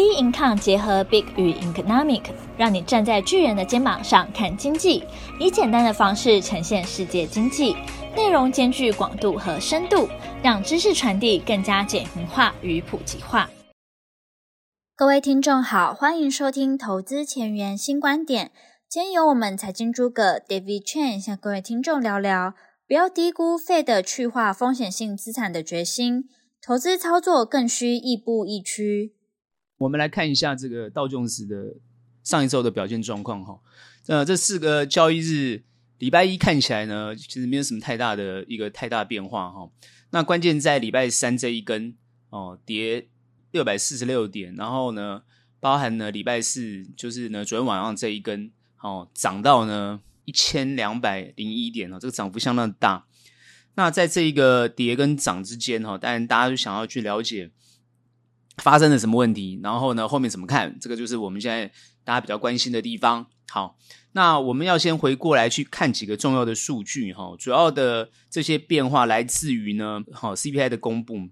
[0.00, 2.22] B Income 结合 Big 与 Economic，
[2.56, 5.04] 让你站在巨人的肩膀上看经济，
[5.38, 7.76] 以简单的方式呈现世界经济，
[8.16, 10.08] 内容兼具广度和深度，
[10.42, 13.50] 让知识传递更加简明化与普及化。
[14.96, 18.52] 各位听众好，欢迎收听投资前沿新观点。
[18.88, 22.54] 今天由我们财经诸葛 David Chen 向各位听众聊聊，
[22.88, 26.24] 不要低估 Fed 去化风险性资产的决心，
[26.62, 29.12] 投资操作更需亦步亦趋。
[29.80, 31.74] 我们来看一下这个道琼斯的
[32.22, 33.58] 上一周的表现状况哈。
[34.08, 35.62] 呃，这四个交易日，
[35.98, 39.70] 礼拜一看起来呢，其实没有什么太大的一个太大变化哈。
[40.10, 41.94] 那关键在礼拜三这一根
[42.28, 43.08] 哦，跌
[43.52, 45.22] 六百四十六点，然后呢，
[45.60, 48.50] 包含呢礼拜四就是呢昨天晚上这一根
[48.82, 53.06] 哦，涨到呢一千两百零一点哦，这个涨幅相当大。
[53.76, 57.50] 那在这一个跌跟涨之间哈，当然大家就想要去了解。
[58.62, 59.58] 发生了什么问题？
[59.62, 60.78] 然后呢，后面怎么看？
[60.80, 61.70] 这个就是我们现在
[62.04, 63.26] 大家比较关心的地方。
[63.48, 63.76] 好，
[64.12, 67.34] 那我们要先回过来去看几个重要的数据哈。
[67.38, 71.28] 主要的这些变化来自于呢，好 CPI 的公布。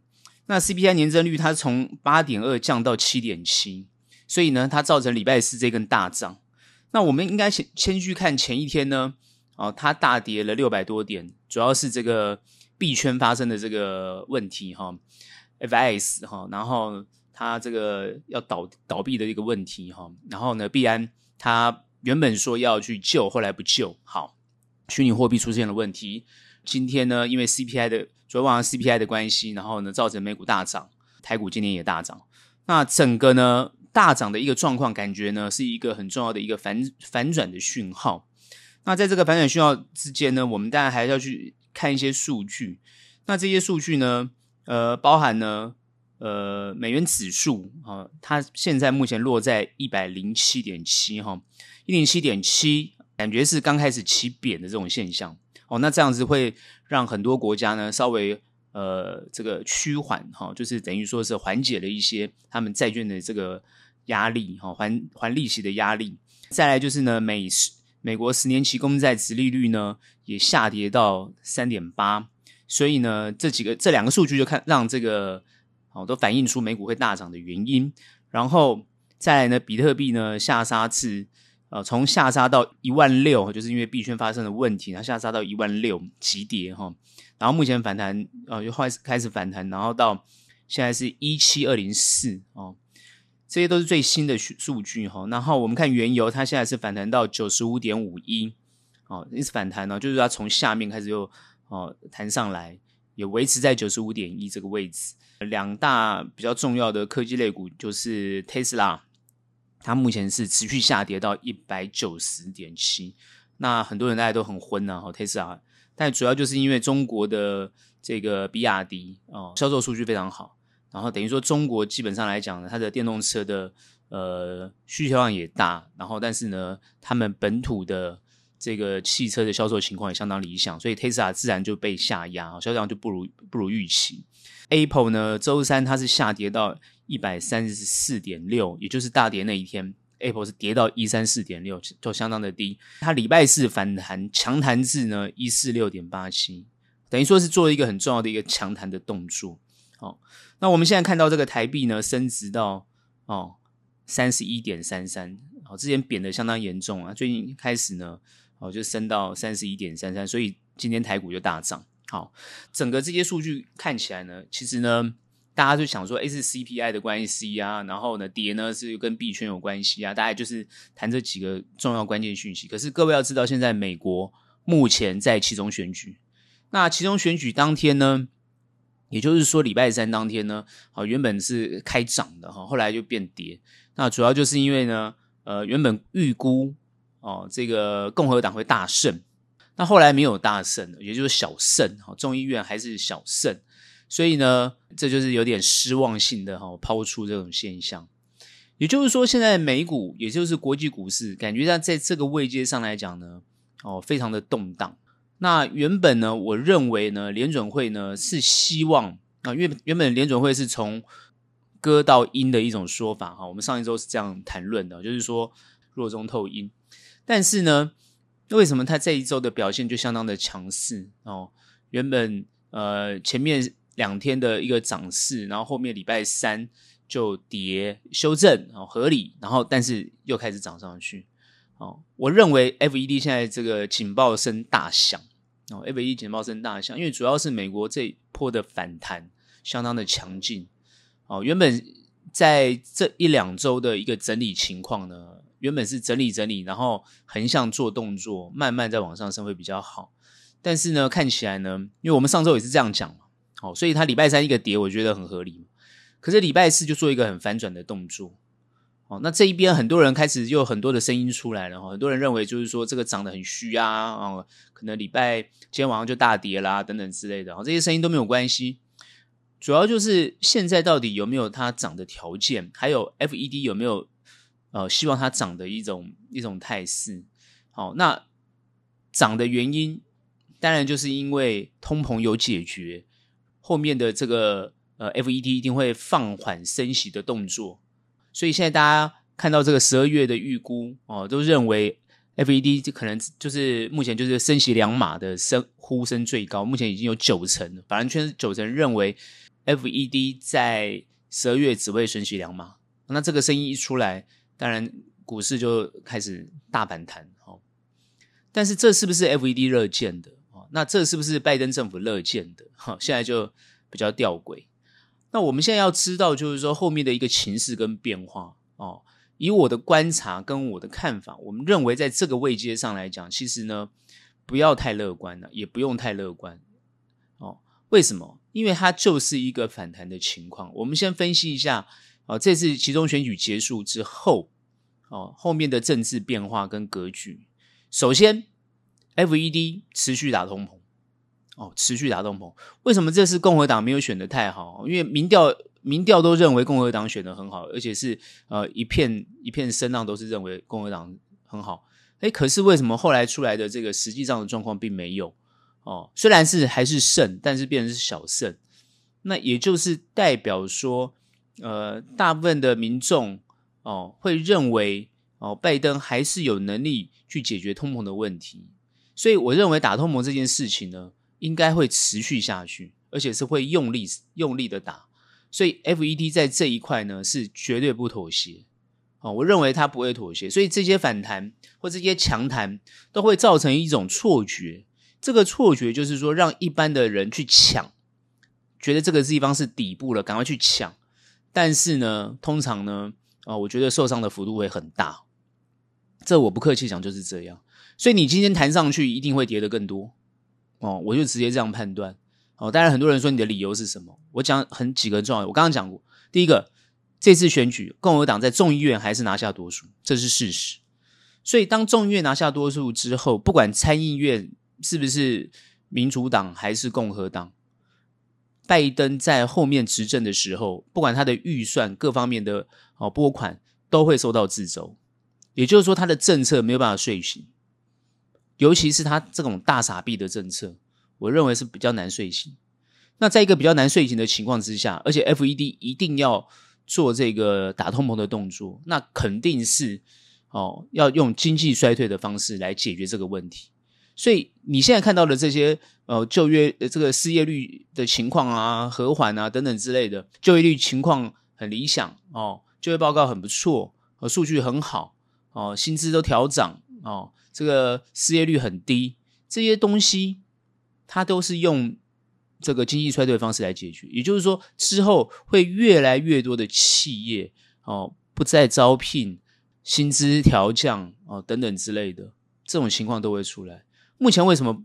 [0.47, 3.87] 那 CPI 年增率它从八点二降到七点七，
[4.27, 6.39] 所以呢，它造成礼拜四这根大涨。
[6.91, 9.15] 那我们应该先先去看前一天呢，
[9.57, 12.41] 哦，它大跌了六百多点，主要是这个
[12.79, 14.97] 币圈发生的这个问题哈。
[15.61, 17.05] FIS 哈，然后
[17.39, 21.09] 它这个要倒倒闭的一个问题哈，然后呢，币安
[21.39, 24.37] 它原本说要去救，后来不救，好，
[24.89, 26.27] 虚拟货币出现了问题。
[26.65, 30.91] 今天呢，因为 CPI 的昨天晚上 CPI 的关系，然后呢，造成美股大涨，
[31.23, 32.23] 台股今天也大涨。
[32.67, 38.27] 那整个呢大涨的一个状况，感觉呢是一个很重要的一个反反转的讯号。
[38.83, 42.81] 那在这个反转讯号之间呢，我们当然还是要去看一些数据。
[43.27, 44.33] 那这些数据呢？
[44.65, 45.77] 呃，包含呢，
[46.19, 51.41] 呃，美元指数啊，它现在目前落在一百零七点七哈，
[51.87, 55.37] 一零七点七，感觉是刚开始起贬的这种现象
[55.69, 55.79] 哦。
[55.79, 56.55] 那这样子会
[56.87, 58.41] 让很多国家呢稍微
[58.73, 63.63] 呃这个趋缓哈，就是等于说是缓解了一些他们债券的这个
[64.07, 66.19] 压力哈，还还利息的压力。
[66.51, 67.71] 再来就是呢，美十
[68.01, 72.29] 美国十年期公债殖利率呢也下跌到三点八。
[72.71, 75.43] 所以呢，这几个这两个数据就看让这个
[75.99, 77.93] 哦都反映出美股会大涨的原因。
[78.31, 78.87] 然后
[79.19, 81.27] 再来呢，比特币呢下杀至
[81.71, 86.95] 呃从下杀到一万六，就是因为币圈发生的问题，它下杀到一万六急跌哈。
[87.39, 90.25] 然后目前反弹呃又开始开始反弹，然后到
[90.69, 92.77] 现在是一七二零四哦，
[93.49, 95.27] 这些都是最新的数据哈。
[95.29, 98.55] 然后我们看原油，它现在是反弹到九十五点五一
[99.09, 101.31] 哦，一直反弹呢，就是它从下面开始又。
[101.71, 102.79] 哦，弹上来
[103.19, 105.17] 也维持在九十五点一这个位置。
[105.41, 109.01] 两大比较重要的科技类股就是 Tesla，
[109.81, 113.17] 它目前是持续下跌到一百九十点七。
[113.57, 115.59] 那很多人大家都很昏呐，哈，Tesla，
[115.97, 120.57] 但主要就是因为中国的这个比亚迪哦，销售数据非常好，
[120.93, 123.73] 然后等于说中国基本上来讲呢，它的电动车的
[124.11, 128.21] 呃需求量也大，然后但是呢，他们本土的。
[128.59, 134.25] 这个汽车的销售情况也相当理想，所以 Tesla 自然就被下压，销量就不如不如预期。
[134.71, 136.77] Apple 呢，周三它是下跌到
[137.07, 142.79] 一百三十四点六，也就是大跌那一天，Apple 是跌到一三四点六，就相当的低。
[143.01, 146.67] 它礼拜四反弹强弹至呢一四六点八七，
[147.09, 149.59] 等于说是做了一个很重要的一个强弹的动作。
[150.01, 150.19] 哦，
[150.59, 152.87] 那我们现在看到这个台币呢升值到
[153.27, 153.55] 哦
[154.05, 155.39] 三十一点三三，
[155.71, 158.19] 哦之前贬的相当严重啊，最近开始呢。
[158.59, 161.85] 哦，就升到三十一点三三，所以今天台股就大涨。
[162.11, 162.33] 好，
[162.73, 165.15] 整个这些数据看起来呢，其实呢，
[165.55, 172.67] 大家就想说，诶，是 CPI 的关系啊，然后呢，跌呢是跟币圈有关系啊，大概就是谈这几个重要关键讯息。
[172.67, 174.33] 可是各位要知道，现在美国
[174.65, 176.17] 目前在其中选举，
[176.71, 178.27] 那其中选举当天呢，
[179.11, 183.61] 也就是说礼拜三当天呢，好，原本是开涨的哈，后来就变跌。
[183.97, 185.15] 那主要就是因为呢，
[185.45, 186.75] 呃，原本预估。
[187.29, 189.21] 哦，这个共和党会大胜，
[189.77, 191.99] 那后来没有大胜，也就是小胜。
[191.99, 193.61] 哈，众议院还是小胜，
[194.09, 198.09] 所以呢，这就是有点失望性的哈，抛出这种现象。
[198.79, 203.43] 也就是说，现在美股，也就是国际股市，感觉上在这个位阶上来讲呢，
[203.83, 204.97] 哦，非常的动荡。
[205.39, 211.03] 那原本呢，我认为呢，联准会呢是希望啊，原原本联准会是从
[211.81, 215.53] 鸽到鹰的一种说法哈，我们上一周是这样谈论的，就是说
[215.93, 216.71] 弱中透鹰。
[217.29, 217.93] 但是呢，
[218.53, 221.51] 为什么它这一周的表现就相当的强势哦？
[221.91, 226.71] 原本呃前面两天的一个涨势，然后后面礼拜三
[227.07, 231.27] 就跌修正，哦，合理，然后但是又开始涨上去，
[231.77, 235.21] 哦，我认为 FED 现在这个警报声大响，
[235.71, 239.29] 哦，FED 警报声大响，因为主要是美国这一波的反弹
[239.63, 240.67] 相当的强劲，
[241.27, 241.85] 哦，原本
[242.33, 250.13] 在这一两周的一个整理情况呢，原本是整理整理，然后横向做动作，慢慢再往上升会比较好，
[250.63, 253.27] 但是呢，看起来呢，因为我们上周也是这样讲嘛，
[253.63, 255.67] 哦，所以它礼拜三一个跌，我觉得很合理。
[256.21, 258.35] 可是礼拜四就做一个很反转的动作，
[259.07, 268.79] 哦，那这一边很多人开始又有很多的声音出来了哈，很多人认为就是说这个涨得很虚啊，哦，可能礼拜今天晚上就大跌啦等等之类的，哦，这些声音都没有关系，
[269.61, 274.09] 主要就是现在到底有没有它涨的条件，还有 FED 有没有
[274.71, 277.25] 呃希望它涨的一种一种态势，
[277.71, 278.27] 好，那
[279.13, 280.01] 涨的原因
[280.61, 283.05] 当然就是因为通膨有解决，
[283.61, 284.75] 后面的这个。
[284.99, 287.81] 呃，FED 一定会放缓升息的动作，
[288.33, 292.01] 所以现在大家看到这个十二月的预估哦，都认为
[292.35, 299.17] FED 可能就是目前就是升息两码的声呼声最高，目前已经有九成，反正圈九成认为
[299.67, 302.75] FED 在十二月只会升息两码。
[303.07, 304.27] 那这个声音一出来，
[304.59, 304.93] 当然
[305.25, 307.61] 股市就开始大反弹哦。
[308.53, 310.69] 但是这是不是 FED 乐见的哦？
[310.73, 312.67] 那这是不是拜登政府乐见的？
[312.77, 313.47] 哈，现在就
[313.89, 314.65] 比较吊诡。
[315.31, 319.03] 那我们现在要知道，就是说后面的一个情势跟变化哦。
[319.37, 323.91] 以我的观察跟我的看法，我们认为在这个位阶上来讲，其实呢，
[324.45, 326.61] 不要太乐观了，也不用太乐观
[327.37, 327.59] 哦。
[327.91, 328.41] 为什么？
[328.51, 330.75] 因为它就是一个反弹的情况。
[330.75, 331.87] 我们先分析一下
[332.29, 334.49] 哦，这次其中选举结束之后
[335.09, 337.49] 哦，后面的政治变化跟格局。
[337.91, 338.45] 首先
[339.17, 340.79] ，FED 持续打通膨。
[341.57, 342.55] 哦，持续打通膨，
[342.85, 344.87] 为什么这次共和党没有选的太好？
[344.87, 348.17] 因为民调民调都认为共和党选的很好，而且是
[348.47, 351.17] 呃一片一片声浪都是认为共和党
[351.47, 351.85] 很好。
[352.21, 355.35] 诶，可是为什么后来出来的这个实际上的状况并没有？
[355.83, 358.57] 哦，虽然是还是胜，但是变成是小胜，
[359.23, 361.13] 那也就是代表说，
[361.63, 363.41] 呃，大部分的民众
[363.83, 365.09] 哦会认为
[365.39, 368.67] 哦拜登还是有能力去解决通膨的问题，
[369.15, 371.13] 所以我认为打通膨这件事情呢。
[371.41, 375.07] 应该会持续下去，而且是会用力用力的打，
[375.53, 378.65] 所以 FED 在这一块呢是绝对不妥协。
[379.21, 382.81] 哦，我认为它不会妥协，所以这些反弹或这些强弹
[383.13, 384.85] 都会造成一种错觉，
[385.21, 387.93] 这个错觉就是说让一般的人去抢，
[388.81, 390.93] 觉得这个地方是底部了，赶快去抢。
[391.53, 393.13] 但是呢，通常呢，
[393.45, 395.23] 啊，我觉得受伤的幅度会很大。
[396.25, 397.61] 这我不客气讲就是这样，
[397.97, 400.13] 所以你今天弹上去一定会跌得更多。
[400.79, 402.17] 哦，我就直接这样判断。
[402.57, 404.19] 哦，当然很多人说你的理由是什么？
[404.33, 405.47] 我讲很几个重要。
[405.47, 406.71] 我刚刚讲过，第一个，
[407.19, 410.79] 这次选举共和党在众议院还是拿下多数，这是事实。
[411.43, 414.51] 所以当众议院拿下多数之后，不管参议院
[414.83, 415.51] 是不是
[415.89, 417.53] 民主党还是共和党，
[418.69, 422.67] 拜登在后面执政的时候，不管他的预算各方面的
[422.99, 424.95] 哦拨款都会受到掣肘，
[425.55, 427.47] 也就是说他的政策没有办法遂行。
[428.59, 430.77] 尤其是他这种大傻币的政策，
[431.17, 432.57] 我认为是比较难遂行。
[433.17, 436.47] 那在一个比较难遂行的情况之下，而且 FED 一定要
[436.87, 440.03] 做这个打通膨的动作，那肯定是
[440.51, 443.71] 哦要用经济衰退的方式来解决这个问题。
[444.19, 455.15] 所以你现在看到的这些呃就业这个失业率的情况啊、和缓啊等等之类的，就业率情况很理想哦，就业报告很不错，呃，数据很好
[455.53, 457.31] 哦，薪资都调涨哦。
[457.53, 459.15] 这个失业率很低，
[459.49, 460.41] 这些东西
[461.07, 461.97] 它都是用
[462.61, 464.09] 这个经济衰退的方式来解决。
[464.09, 467.53] 也就是说，之后会越来越多的企业
[467.85, 469.39] 哦不再招聘，
[469.85, 472.33] 薪资调降哦等等之类的
[472.65, 473.85] 这种情况都会出来。
[474.19, 474.83] 目前为什么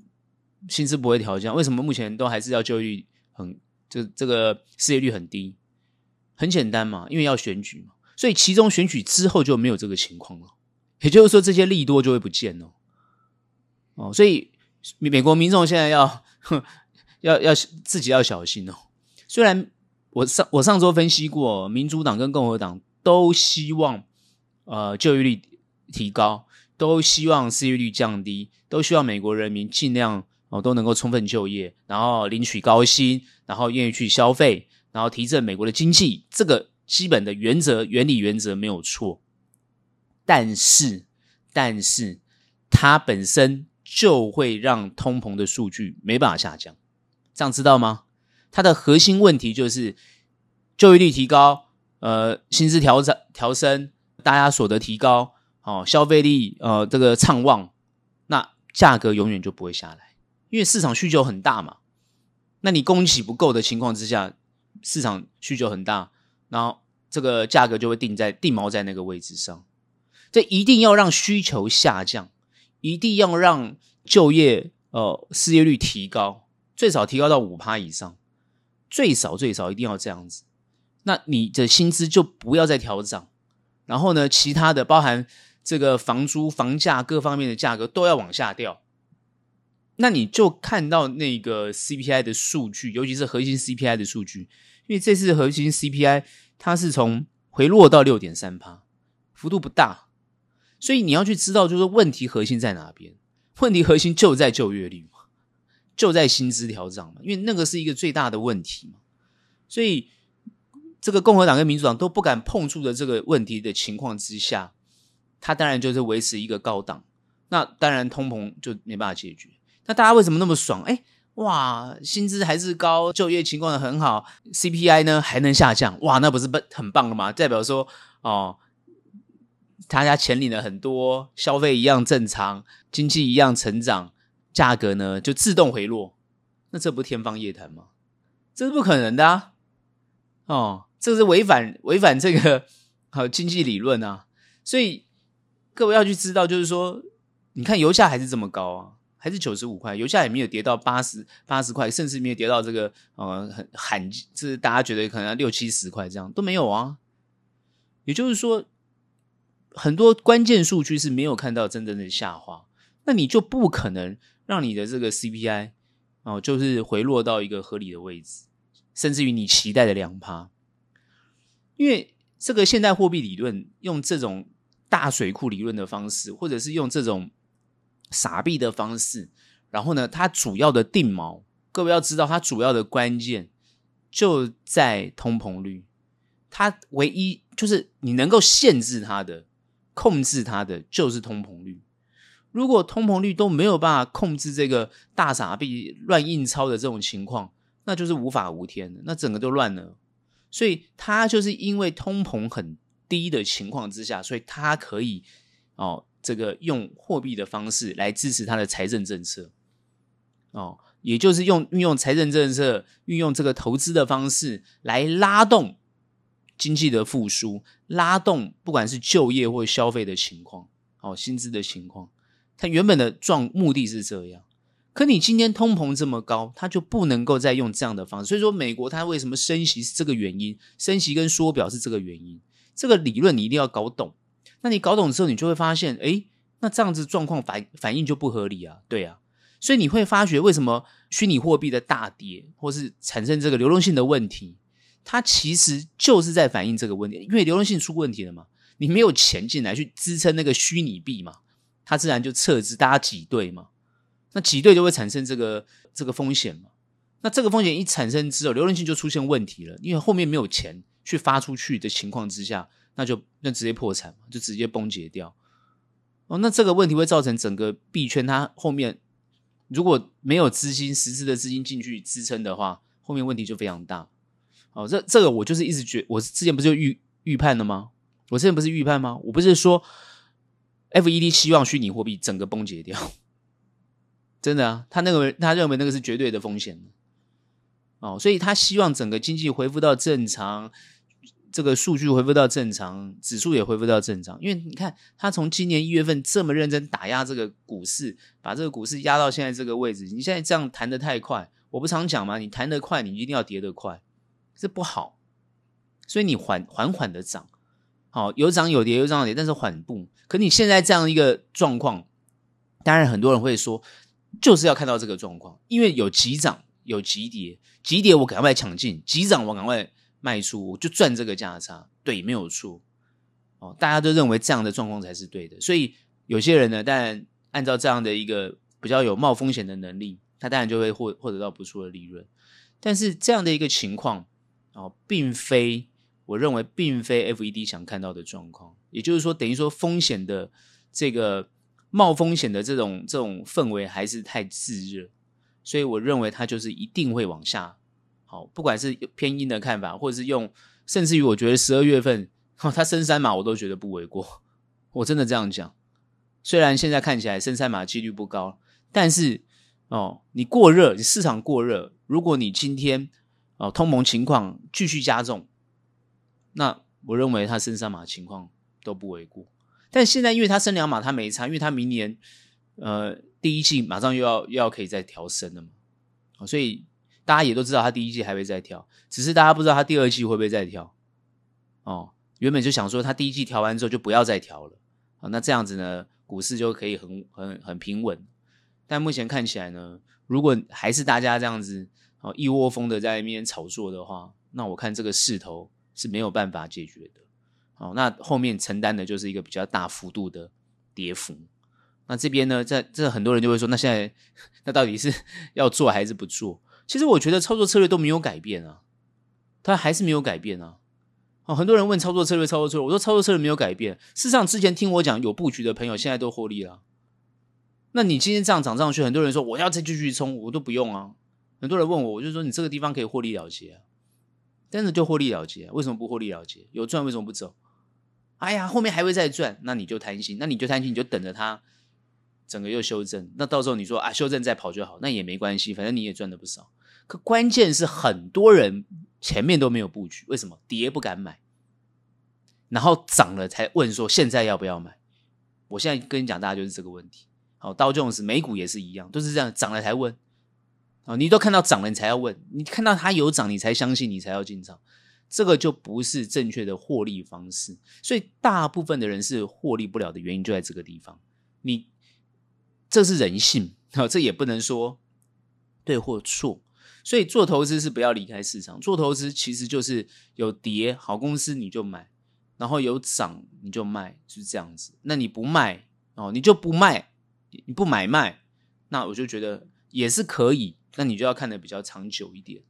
[0.69, 1.53] 薪资不会调降？
[1.55, 3.59] 为什么目前都还是要就业很
[3.89, 5.55] 就这个失业率很低？
[6.35, 10.47] 很简单嘛，因为要选举嘛，所以其中选举之后就没有这个情况了。
[11.01, 12.73] 也就是说，这些利多就会不见了，
[13.95, 14.51] 哦，所以
[14.99, 16.23] 美国民众现在要
[17.21, 18.73] 要要自己要小心哦。
[19.27, 19.69] 虽然
[20.09, 24.03] 我上我上周分析过，民主党跟共和党都希望
[24.65, 25.41] 呃就业率
[25.91, 26.47] 提高，
[26.77, 36.25] 都希望失业率降低，都希望美国人民尽量哦都能够充分就业，然后领取高薪，然后愿意去消费，然后提振美国的经济。
[36.29, 39.21] 这个基本的原则、原理、原则没有错。
[40.25, 41.05] 但是，
[41.51, 42.19] 但是，
[42.69, 46.75] 它本身就会让通膨的数据没办法下降，
[47.33, 48.03] 这样知道吗？
[48.51, 49.95] 它的核心问题就是
[50.77, 51.65] 就业率提高，
[51.99, 53.91] 呃薪资调涨调升，
[54.23, 57.71] 大家所得提高，哦，消费力呃这个畅旺，
[58.27, 60.15] 那价格永远就不会下来，
[60.49, 61.77] 因为市场需求很大嘛。
[62.61, 64.33] 那你供给不够的情况之下，
[64.81, 66.11] 市场需求很大，
[66.49, 66.79] 然后
[67.09, 69.65] 这个价格就会定在定锚在那个位置上。
[70.31, 72.29] 这一定要让需求下降，
[72.81, 78.15] 一定要让就业呃失业率提高，最少提高到五趴以上，
[78.89, 80.43] 最少最少一定要这样子。
[81.03, 83.27] 那你的薪资就不要再调涨，
[83.85, 85.27] 然后呢，其他的包含
[85.63, 88.81] 这个房租、房价各方面的价格都要往下掉。
[89.97, 94.49] 那你就看到那个 CPI 的数据，尤其是核心 CPI 的数据，
[94.87, 96.23] 因为这次核心 CPI
[96.57, 98.83] 它是从回落到六点三趴，
[99.33, 100.07] 幅度不大，
[100.79, 103.13] 所以你要去知道，就是问题核心在哪边？
[103.59, 105.29] 问题核心就在就业率嘛，
[105.95, 108.99] 就在薪资调整嘛，因为那个是一个最大的问题嘛。
[109.67, 110.09] 所以
[110.99, 114.72] 这个共和党跟民主党都不敢碰触的这个问题的情况之下，
[115.45, 117.03] 它当然就是维持一个高档，
[117.49, 119.49] 那当然通膨就没办法解决。
[119.87, 120.81] 那大家为什么那么爽？
[120.83, 127.33] 哎，哇，薪资还是高，就业情况很好，CPI 呢还能下降，哇，那不是不很棒了吗？
[127.33, 127.85] 代表说，
[128.21, 128.57] 哦，
[129.89, 134.13] 大家钱领了很多，消费一样正常，经济一样成长，
[134.53, 136.15] 价格呢就自动回落，
[136.69, 137.87] 那这不天方夜谭吗？
[138.55, 139.51] 这是不可能的啊！
[140.45, 142.65] 哦，这是违反违反这个
[143.09, 144.27] 好经济理论啊！
[144.63, 145.02] 所以
[145.73, 147.01] 各位要去知道，就是说，
[147.53, 148.93] 你看油价还是这么高啊。
[149.23, 156.97] 还是九十五块，油价也没有跌到八十八十块，甚至没有跌到这个呃很罕，就是大家觉得可能要六七十块这样都没有啊。
[158.03, 158.65] 也就是说，
[159.71, 162.65] 很多关键数据是没有看到真正的下滑，
[163.05, 165.71] 那你就不可能让你的这个 CPI
[166.23, 168.43] 哦，就是回落到一个合理的位置，
[168.93, 170.49] 甚至于你期待的两趴。
[171.77, 174.49] 因为这个现代货币理论用这种
[174.93, 177.31] 大水库理论的方式，或者是用这种。
[178.11, 179.31] 傻币的方式，
[179.71, 183.49] 然后呢，它主要的定锚，各位要知道，它主要的关键
[184.11, 185.83] 就在通膨率。
[186.51, 189.47] 它唯一就是你能够限制它的、
[189.95, 191.81] 控制它的，就是通膨率。
[192.51, 197.51] 如果通膨率都没有办法控制这个大傻币、乱印钞的这种情况，
[197.85, 199.97] 那就是无法无天的，那整个都乱了。
[200.51, 202.77] 所以它就是因为通膨很
[203.21, 205.23] 低的情况之下，所以它可以
[205.75, 206.05] 哦。
[206.25, 209.51] 这个用货币的方式来支持他的财政政策，
[210.51, 215.75] 哦，也就是用运用财政政策，运用这个投资的方式来拉动
[216.57, 220.69] 经济的复苏，拉动不管是就业或消费的情况，
[221.01, 222.09] 哦，薪资的情况，
[222.55, 224.43] 它原本的状目的是这样。
[224.93, 228.29] 可你今天通膨这么高，它就不能够再用这样的方式。
[228.29, 232.39] 所以说，美国它为什么升息是这个原因，升息跟缩表是这个原因。
[232.75, 234.13] 这个理论你一定要搞懂。
[234.61, 236.27] 那你搞懂之后，你就会发现，诶，
[236.59, 239.19] 那这样子状况反反应就不合理啊，对啊，
[239.59, 244.55] 所以你会发觉为什么虚拟货币的大跌，或是产生这个流动性的问题，
[245.03, 248.45] 它其实就是在反映这个问题，因为流动性出问题了嘛，
[248.77, 251.39] 你没有钱进来去支撑那个虚拟币嘛，
[251.83, 253.67] 它自然就撤资，大家挤兑嘛，
[254.31, 256.69] 那挤兑就会产生这个这个风险嘛，
[257.21, 262.69] 那这个风险一产生之后，流动性就出现问题了，因为后面没有钱去发出去的情况之下。
[262.95, 265.35] 那就那直接破产嘛，就直接崩解掉。
[266.27, 268.99] 哦，那这个问题会造成整个币圈它后面
[269.67, 274.07] 如果没有资金实质的资金进去支撑的话，后面问题就非常大。
[274.73, 277.89] 哦，这这个我就是一直觉，我之前不是预预判了吗？
[278.29, 279.17] 我之前不是预判吗？
[279.23, 279.83] 我不是说
[280.91, 283.11] FED 希望虚拟货币整个崩解掉，
[284.39, 286.79] 真的啊，他那个他认为那个是绝对的风险。
[287.97, 290.71] 哦，所以他希望整个经济恢复到正常。
[291.53, 302.39] 这个数据恢复到正常，指数也恢复到正常，因为你看，他从今年一月份这么认真打压这个股市，把这个股市压到现在这个位置，你现在这样弹得太快，我不常讲吗？
[302.39, 304.01] 你弹得快，你一定要跌得快，
[304.55, 305.19] 这不好，
[306.07, 307.47] 所以你缓缓缓的涨，
[308.09, 310.07] 好，有涨有跌，有涨有跌，但是缓步。
[310.27, 312.07] 可你现在这样一个状况，
[312.83, 313.83] 当然很多人会说，
[314.41, 319.91] 就是要看到这个状况，因为有急涨有急跌，急跌我赶快抢进，急涨我赶快。
[320.25, 322.81] 卖出我就赚这个价差，对，没有错
[323.59, 323.75] 哦。
[323.77, 325.93] 大家都认为这样的状况才是对的，所以
[326.27, 332.25] 有些人呢，当然按照这样的一个比较有冒风险的能力，他当然就会获获得到不错的利润。
[332.79, 334.25] 但是这样的一个情况
[334.71, 335.89] 哦，并非
[336.25, 338.77] 我认为并非 FED 想看到的状况。
[338.91, 340.49] 也就是说，等于说风险的
[340.89, 341.49] 这个
[341.89, 345.09] 冒风险的这种这种氛围还是太炙热，
[345.65, 347.75] 所以我认为它就是一定会往下。
[348.33, 350.51] 好，不管是偏硬的看法，或者是用
[350.87, 352.27] 甚至于我觉得十二月份
[352.61, 354.41] 哦他升三码我都觉得不为过，
[354.93, 355.75] 我真的这样讲。
[356.41, 358.57] 虽然现在看起来升三码几率不高，
[358.91, 359.43] 但是
[359.89, 363.07] 哦，你过热，市场过热，如果你今天
[363.57, 365.45] 哦通膨情况继续加重，
[366.53, 368.49] 那我认为他升三码情况
[368.83, 369.45] 都不为过。
[369.91, 372.17] 但现在因为他升两码他没差，因为他明年
[372.77, 375.69] 呃第一季马上又要又要可以再调升了嘛，
[376.47, 376.83] 所以
[377.25, 380.93] 大家也都知道他第一季还会再调，只是大家不知道他第二季会不会再调。
[381.83, 384.77] 哦，原本就想说他第一季调完之后就不要再调了，
[385.19, 386.05] 啊，那这样子呢？
[386.25, 388.25] 股市就可以很很很平稳，
[388.87, 391.87] 但目前看起来呢，如果还是大家这样子
[392.21, 397.21] 哦一窝蜂的在那边炒作的话，那我看这个势头是没有办法解决的。
[397.75, 400.49] 好，那后面承担的就是一个比较大幅度的
[400.95, 401.37] 跌幅。
[402.07, 404.11] 那这边呢，在这很多人就会说，那现在
[404.65, 405.13] 那到底是
[405.53, 406.59] 要做还是不做？
[406.85, 408.81] 其实我觉得操作策略都没有改变啊，
[409.61, 410.77] 它还是没有改变啊。
[411.45, 413.99] 哦，很多人问操作策略，操作策略，我说操作策略没有改变。
[414.15, 416.81] 事实上，之前听我讲有布局的朋友，现在都获利了。
[417.91, 421.11] 那你今天这样涨上去，很多人说我要再继续冲，我都不用啊。
[421.59, 423.81] 很多人问我，我就说你这个地方可以获利了结啊，
[424.69, 425.69] 真的就获利了结。
[425.71, 426.67] 为什么不获利了结？
[426.71, 427.55] 有赚为什么不走？
[428.37, 431.61] 哎呀，后面还会再赚，那你就贪心，那你就贪心，你就等着它
[432.47, 433.31] 整个又修正。
[433.37, 436.71] 那到时候你说啊，修正再跑就好，那也没关系，反正你也赚的不少。
[437.07, 438.85] 可关键是很多人。
[439.23, 441.39] 前面都没有布局，为什么跌不敢买？
[442.67, 444.97] 然后涨了才问说现在要不要买？
[445.69, 447.27] 我现在跟你讲，大家就是这个问题。
[447.57, 450.17] 好，道琼斯美股也是一样，都是这样，涨了才问。
[451.05, 454.81] 啊，你都看到涨了，你才要问；你看到它有涨，你才相信，你才要进场。
[455.29, 457.77] 这个就不是正确的获利方式。
[458.01, 461.17] 所以大部分的人是获利不了的原因就在这个地方。
[461.61, 461.87] 你
[462.93, 464.99] 这是人性，好， 这也不能说
[465.83, 466.61] 对或错。
[467.03, 472.11] 所以做投资是不要离开市场，做投资其实就是有跌好公司你就买，
[472.57, 474.93] 然后有涨你就卖，就是这样子。
[475.01, 477.09] 那你不卖哦，你就不卖，
[477.49, 478.43] 你不买卖，
[478.89, 480.75] 那我就觉得也是可以。
[480.95, 482.61] 那你就要看得比较长久一点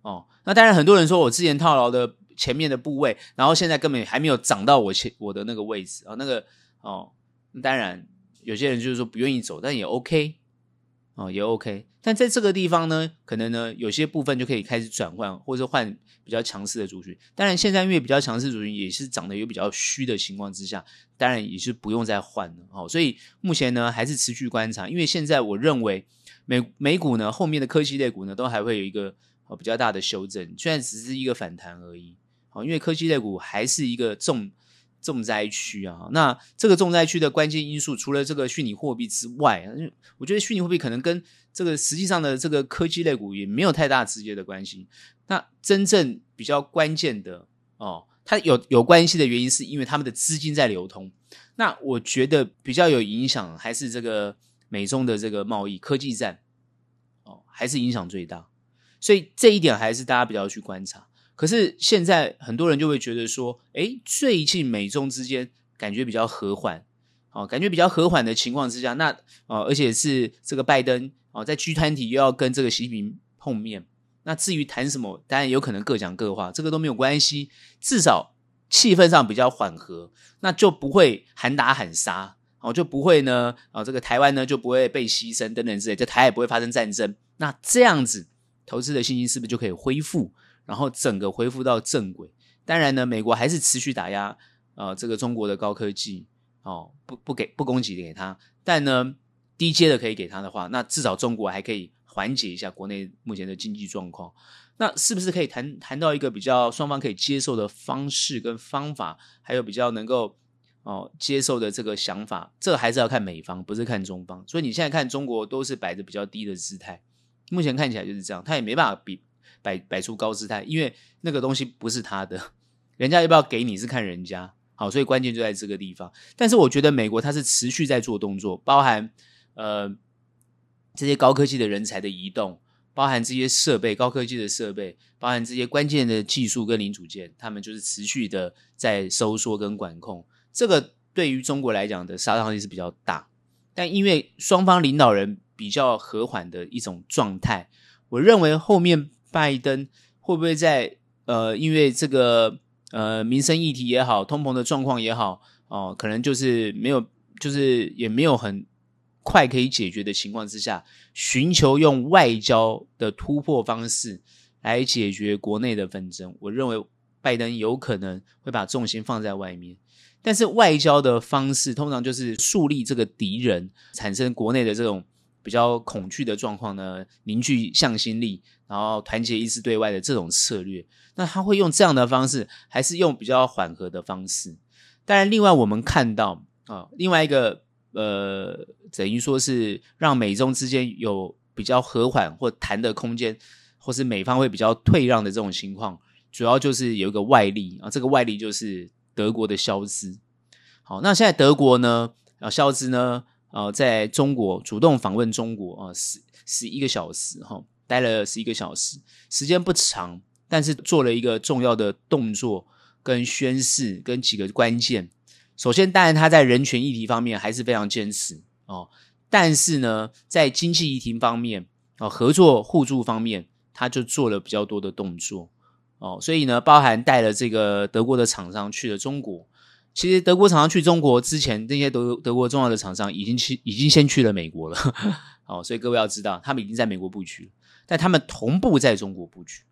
[0.00, 0.26] 哦。
[0.44, 6.46] 那当然很多人说我之前套牢的前面的部位，然后现在根本还没有涨到我前我的那个位置啊，那个
[6.80, 7.12] 哦，
[7.62, 8.08] 当然
[8.42, 10.36] 有些人就是说不愿意走，但也 OK。
[11.14, 17.14] 哦，也 OK，但在这个地方呢，可能呢有些部分就可以开始转换，或者换比较强势的族群。
[17.34, 20.82] 当然，现在因为比较强势族群也是涨得有比较虚的情况之下，
[21.18, 22.66] 当然也是不用再换了。
[22.70, 26.06] 哦，所以目前呢还是持续观察，因为现在我认为
[26.46, 32.16] 美美股呢后面的科技类股呢都还会有一个哦比较大的修正，虽然只是一个反弹而已。
[32.52, 34.50] 哦，因为科技类股还是一个重。
[35.02, 39.68] 重灾区啊，那这个重灾区的关键因素，除了这个虚拟货币之外，
[40.18, 44.86] 我觉得虚拟货币可能跟这个实际上的这个科技类股也没有太大直接的关系。
[45.26, 47.46] 那真正比较关键的
[47.78, 51.10] 哦，它有有关系的原因，是因为他们的资金在流通。
[51.56, 54.36] 那我觉得比较有影响，还是这个
[54.68, 56.38] 美中的这个贸易科技战
[57.24, 58.46] 哦，还是影响最大。
[59.00, 61.08] 所以这一点还是大家比较去观察。
[61.34, 66.84] 可是现在很多人就会觉得说，诶，最近美中之间感觉比较和缓，
[67.32, 69.10] 哦，感觉比较和缓的情况之下，那
[69.46, 73.86] 哦，而且是这个拜登哦，在 G 团体又要跟这个习近平碰面，
[74.24, 78.34] 那至于谈什么，当然有可能各讲各话，这个都没有关系，至少
[78.68, 88.28] 气氛上比较缓和，那就不会喊打喊杀，哦，就不会呢，哦，这个台湾呢就不会被牺牲等等之类，就台海不会发生战争，那这样子
[88.66, 90.30] 投资的信心是不是就可以恢复？
[90.64, 92.32] 然后整个恢复到正轨，
[92.64, 94.36] 当然呢，美国还是持续打压、
[94.76, 96.26] 呃，这个中国的高科技
[96.62, 99.16] 哦，不不给不供给给他，但呢，
[99.58, 104.32] 低阶的可以给他的话，那至少中国还可以缓解一下国内目前的经济状况。
[104.78, 110.38] 那是不是可以谈谈到一个比较双方可以接受的方式跟方法，还有比较能够
[110.84, 112.52] 哦接受的这个想法？
[112.60, 114.44] 这个还是要看美方，不是看中方。
[114.46, 117.02] 所以你现在看中国都是摆着比较低的姿态，
[117.50, 119.22] 目前看起来就是这样，他也没办法比。
[119.62, 122.52] 摆摆出高姿态，因为那个东西不是他的，
[122.96, 124.52] 人家要不要给你是看人家。
[124.74, 126.12] 好，所以关键就在这个地方。
[126.34, 129.10] 但是我觉得美国它是持续在做动作，包含
[129.54, 129.88] 呃
[130.96, 132.60] 这些高科技的人才的移动，
[132.92, 140.26] 包含这些设备高科技的设备，包含这些关键的技术跟零组件，他们就是持续的在收缩跟管控。
[140.52, 143.28] 这个对于中国来讲的杀伤力是比较大，
[143.74, 147.68] 但因为双方领导人比较和缓的一种状态，
[148.08, 149.10] 我认为后面。
[149.32, 149.88] 拜登
[150.20, 152.58] 会不会在呃，因为这个
[152.92, 157.04] 呃民生议题也好，通膨的状况也好，哦、可能就是没有，
[157.40, 158.66] 就是也没有很
[159.22, 164.20] 快可以解决的情况之下，寻求用外交的突破方式
[164.60, 166.36] 来解决国内的纷争。
[166.40, 166.84] 我认为
[167.20, 169.76] 拜登有可能会把重心放在外面。
[170.24, 175.02] 但是外交的方式通常就是树立这个敌人，产生国内的这种
[175.42, 180.84] 比较恐惧的状况呢，凝聚向心力，然后团结一致对外的这种策略。
[181.16, 184.56] 那他会用这样的方式，还是用比较缓和的方式？
[185.04, 193.36] 当然，另外我们看到啊，另外一个呃，等于说是让美中之间有比较和缓或谈的空间。
[193.84, 195.98] 或是美方会比较退让的这种情况，
[196.30, 200.16] 主要就是有一个外力啊，这个外力就是德国的萧兹。
[200.84, 208.98] 好，那现在德国呢，啊，萧兹呢，呃，在中国主动访问中国啊，十十一个小时哈，待了十一个小时，
[209.30, 212.66] 时间不长，但是做了一个重要的动作
[213.02, 215.08] 跟宣誓跟几个关键。
[215.56, 218.88] 首先，当然他在人权议题方面还是非常坚持哦，
[219.30, 221.66] 但是呢，在经济议题方面
[221.98, 223.46] 啊，合作互助方面。
[223.74, 225.50] 他就做了比较多的动作
[225.98, 229.48] 哦，所以呢，包含带了这个德国的厂商去了中国。
[229.94, 234.76] 其实德国厂商去中国之前，那些德德国重要的厂商已经去，已经先去了美国了。
[235.46, 237.50] 哦，所以各位要知道，他们已经在美国布局，
[237.86, 239.62] 但他们同步在中国布局。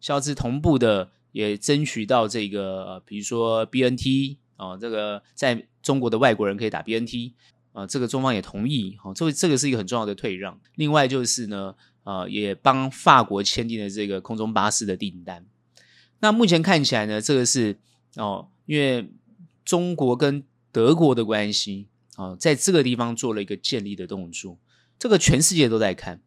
[0.00, 7.32] 肖志同步的也争取到这个，比如说 BNT 哦，这个在中国的外国人可以打 BNT
[7.72, 8.96] 啊，这个中方也同意。
[9.04, 10.60] 哦，这这个是一个很重要的退让。
[10.74, 11.74] 另外就是呢。
[12.04, 15.44] 呃，也帮法国签订了这个空中巴士的订单。
[16.20, 17.78] 那目前看起来呢，这个是
[18.16, 19.10] 哦，因为
[19.68, 24.58] 中国跟德国的关系啊、在这个地方做了一个建立的动作。
[24.98, 26.22] 这个全世界都在看。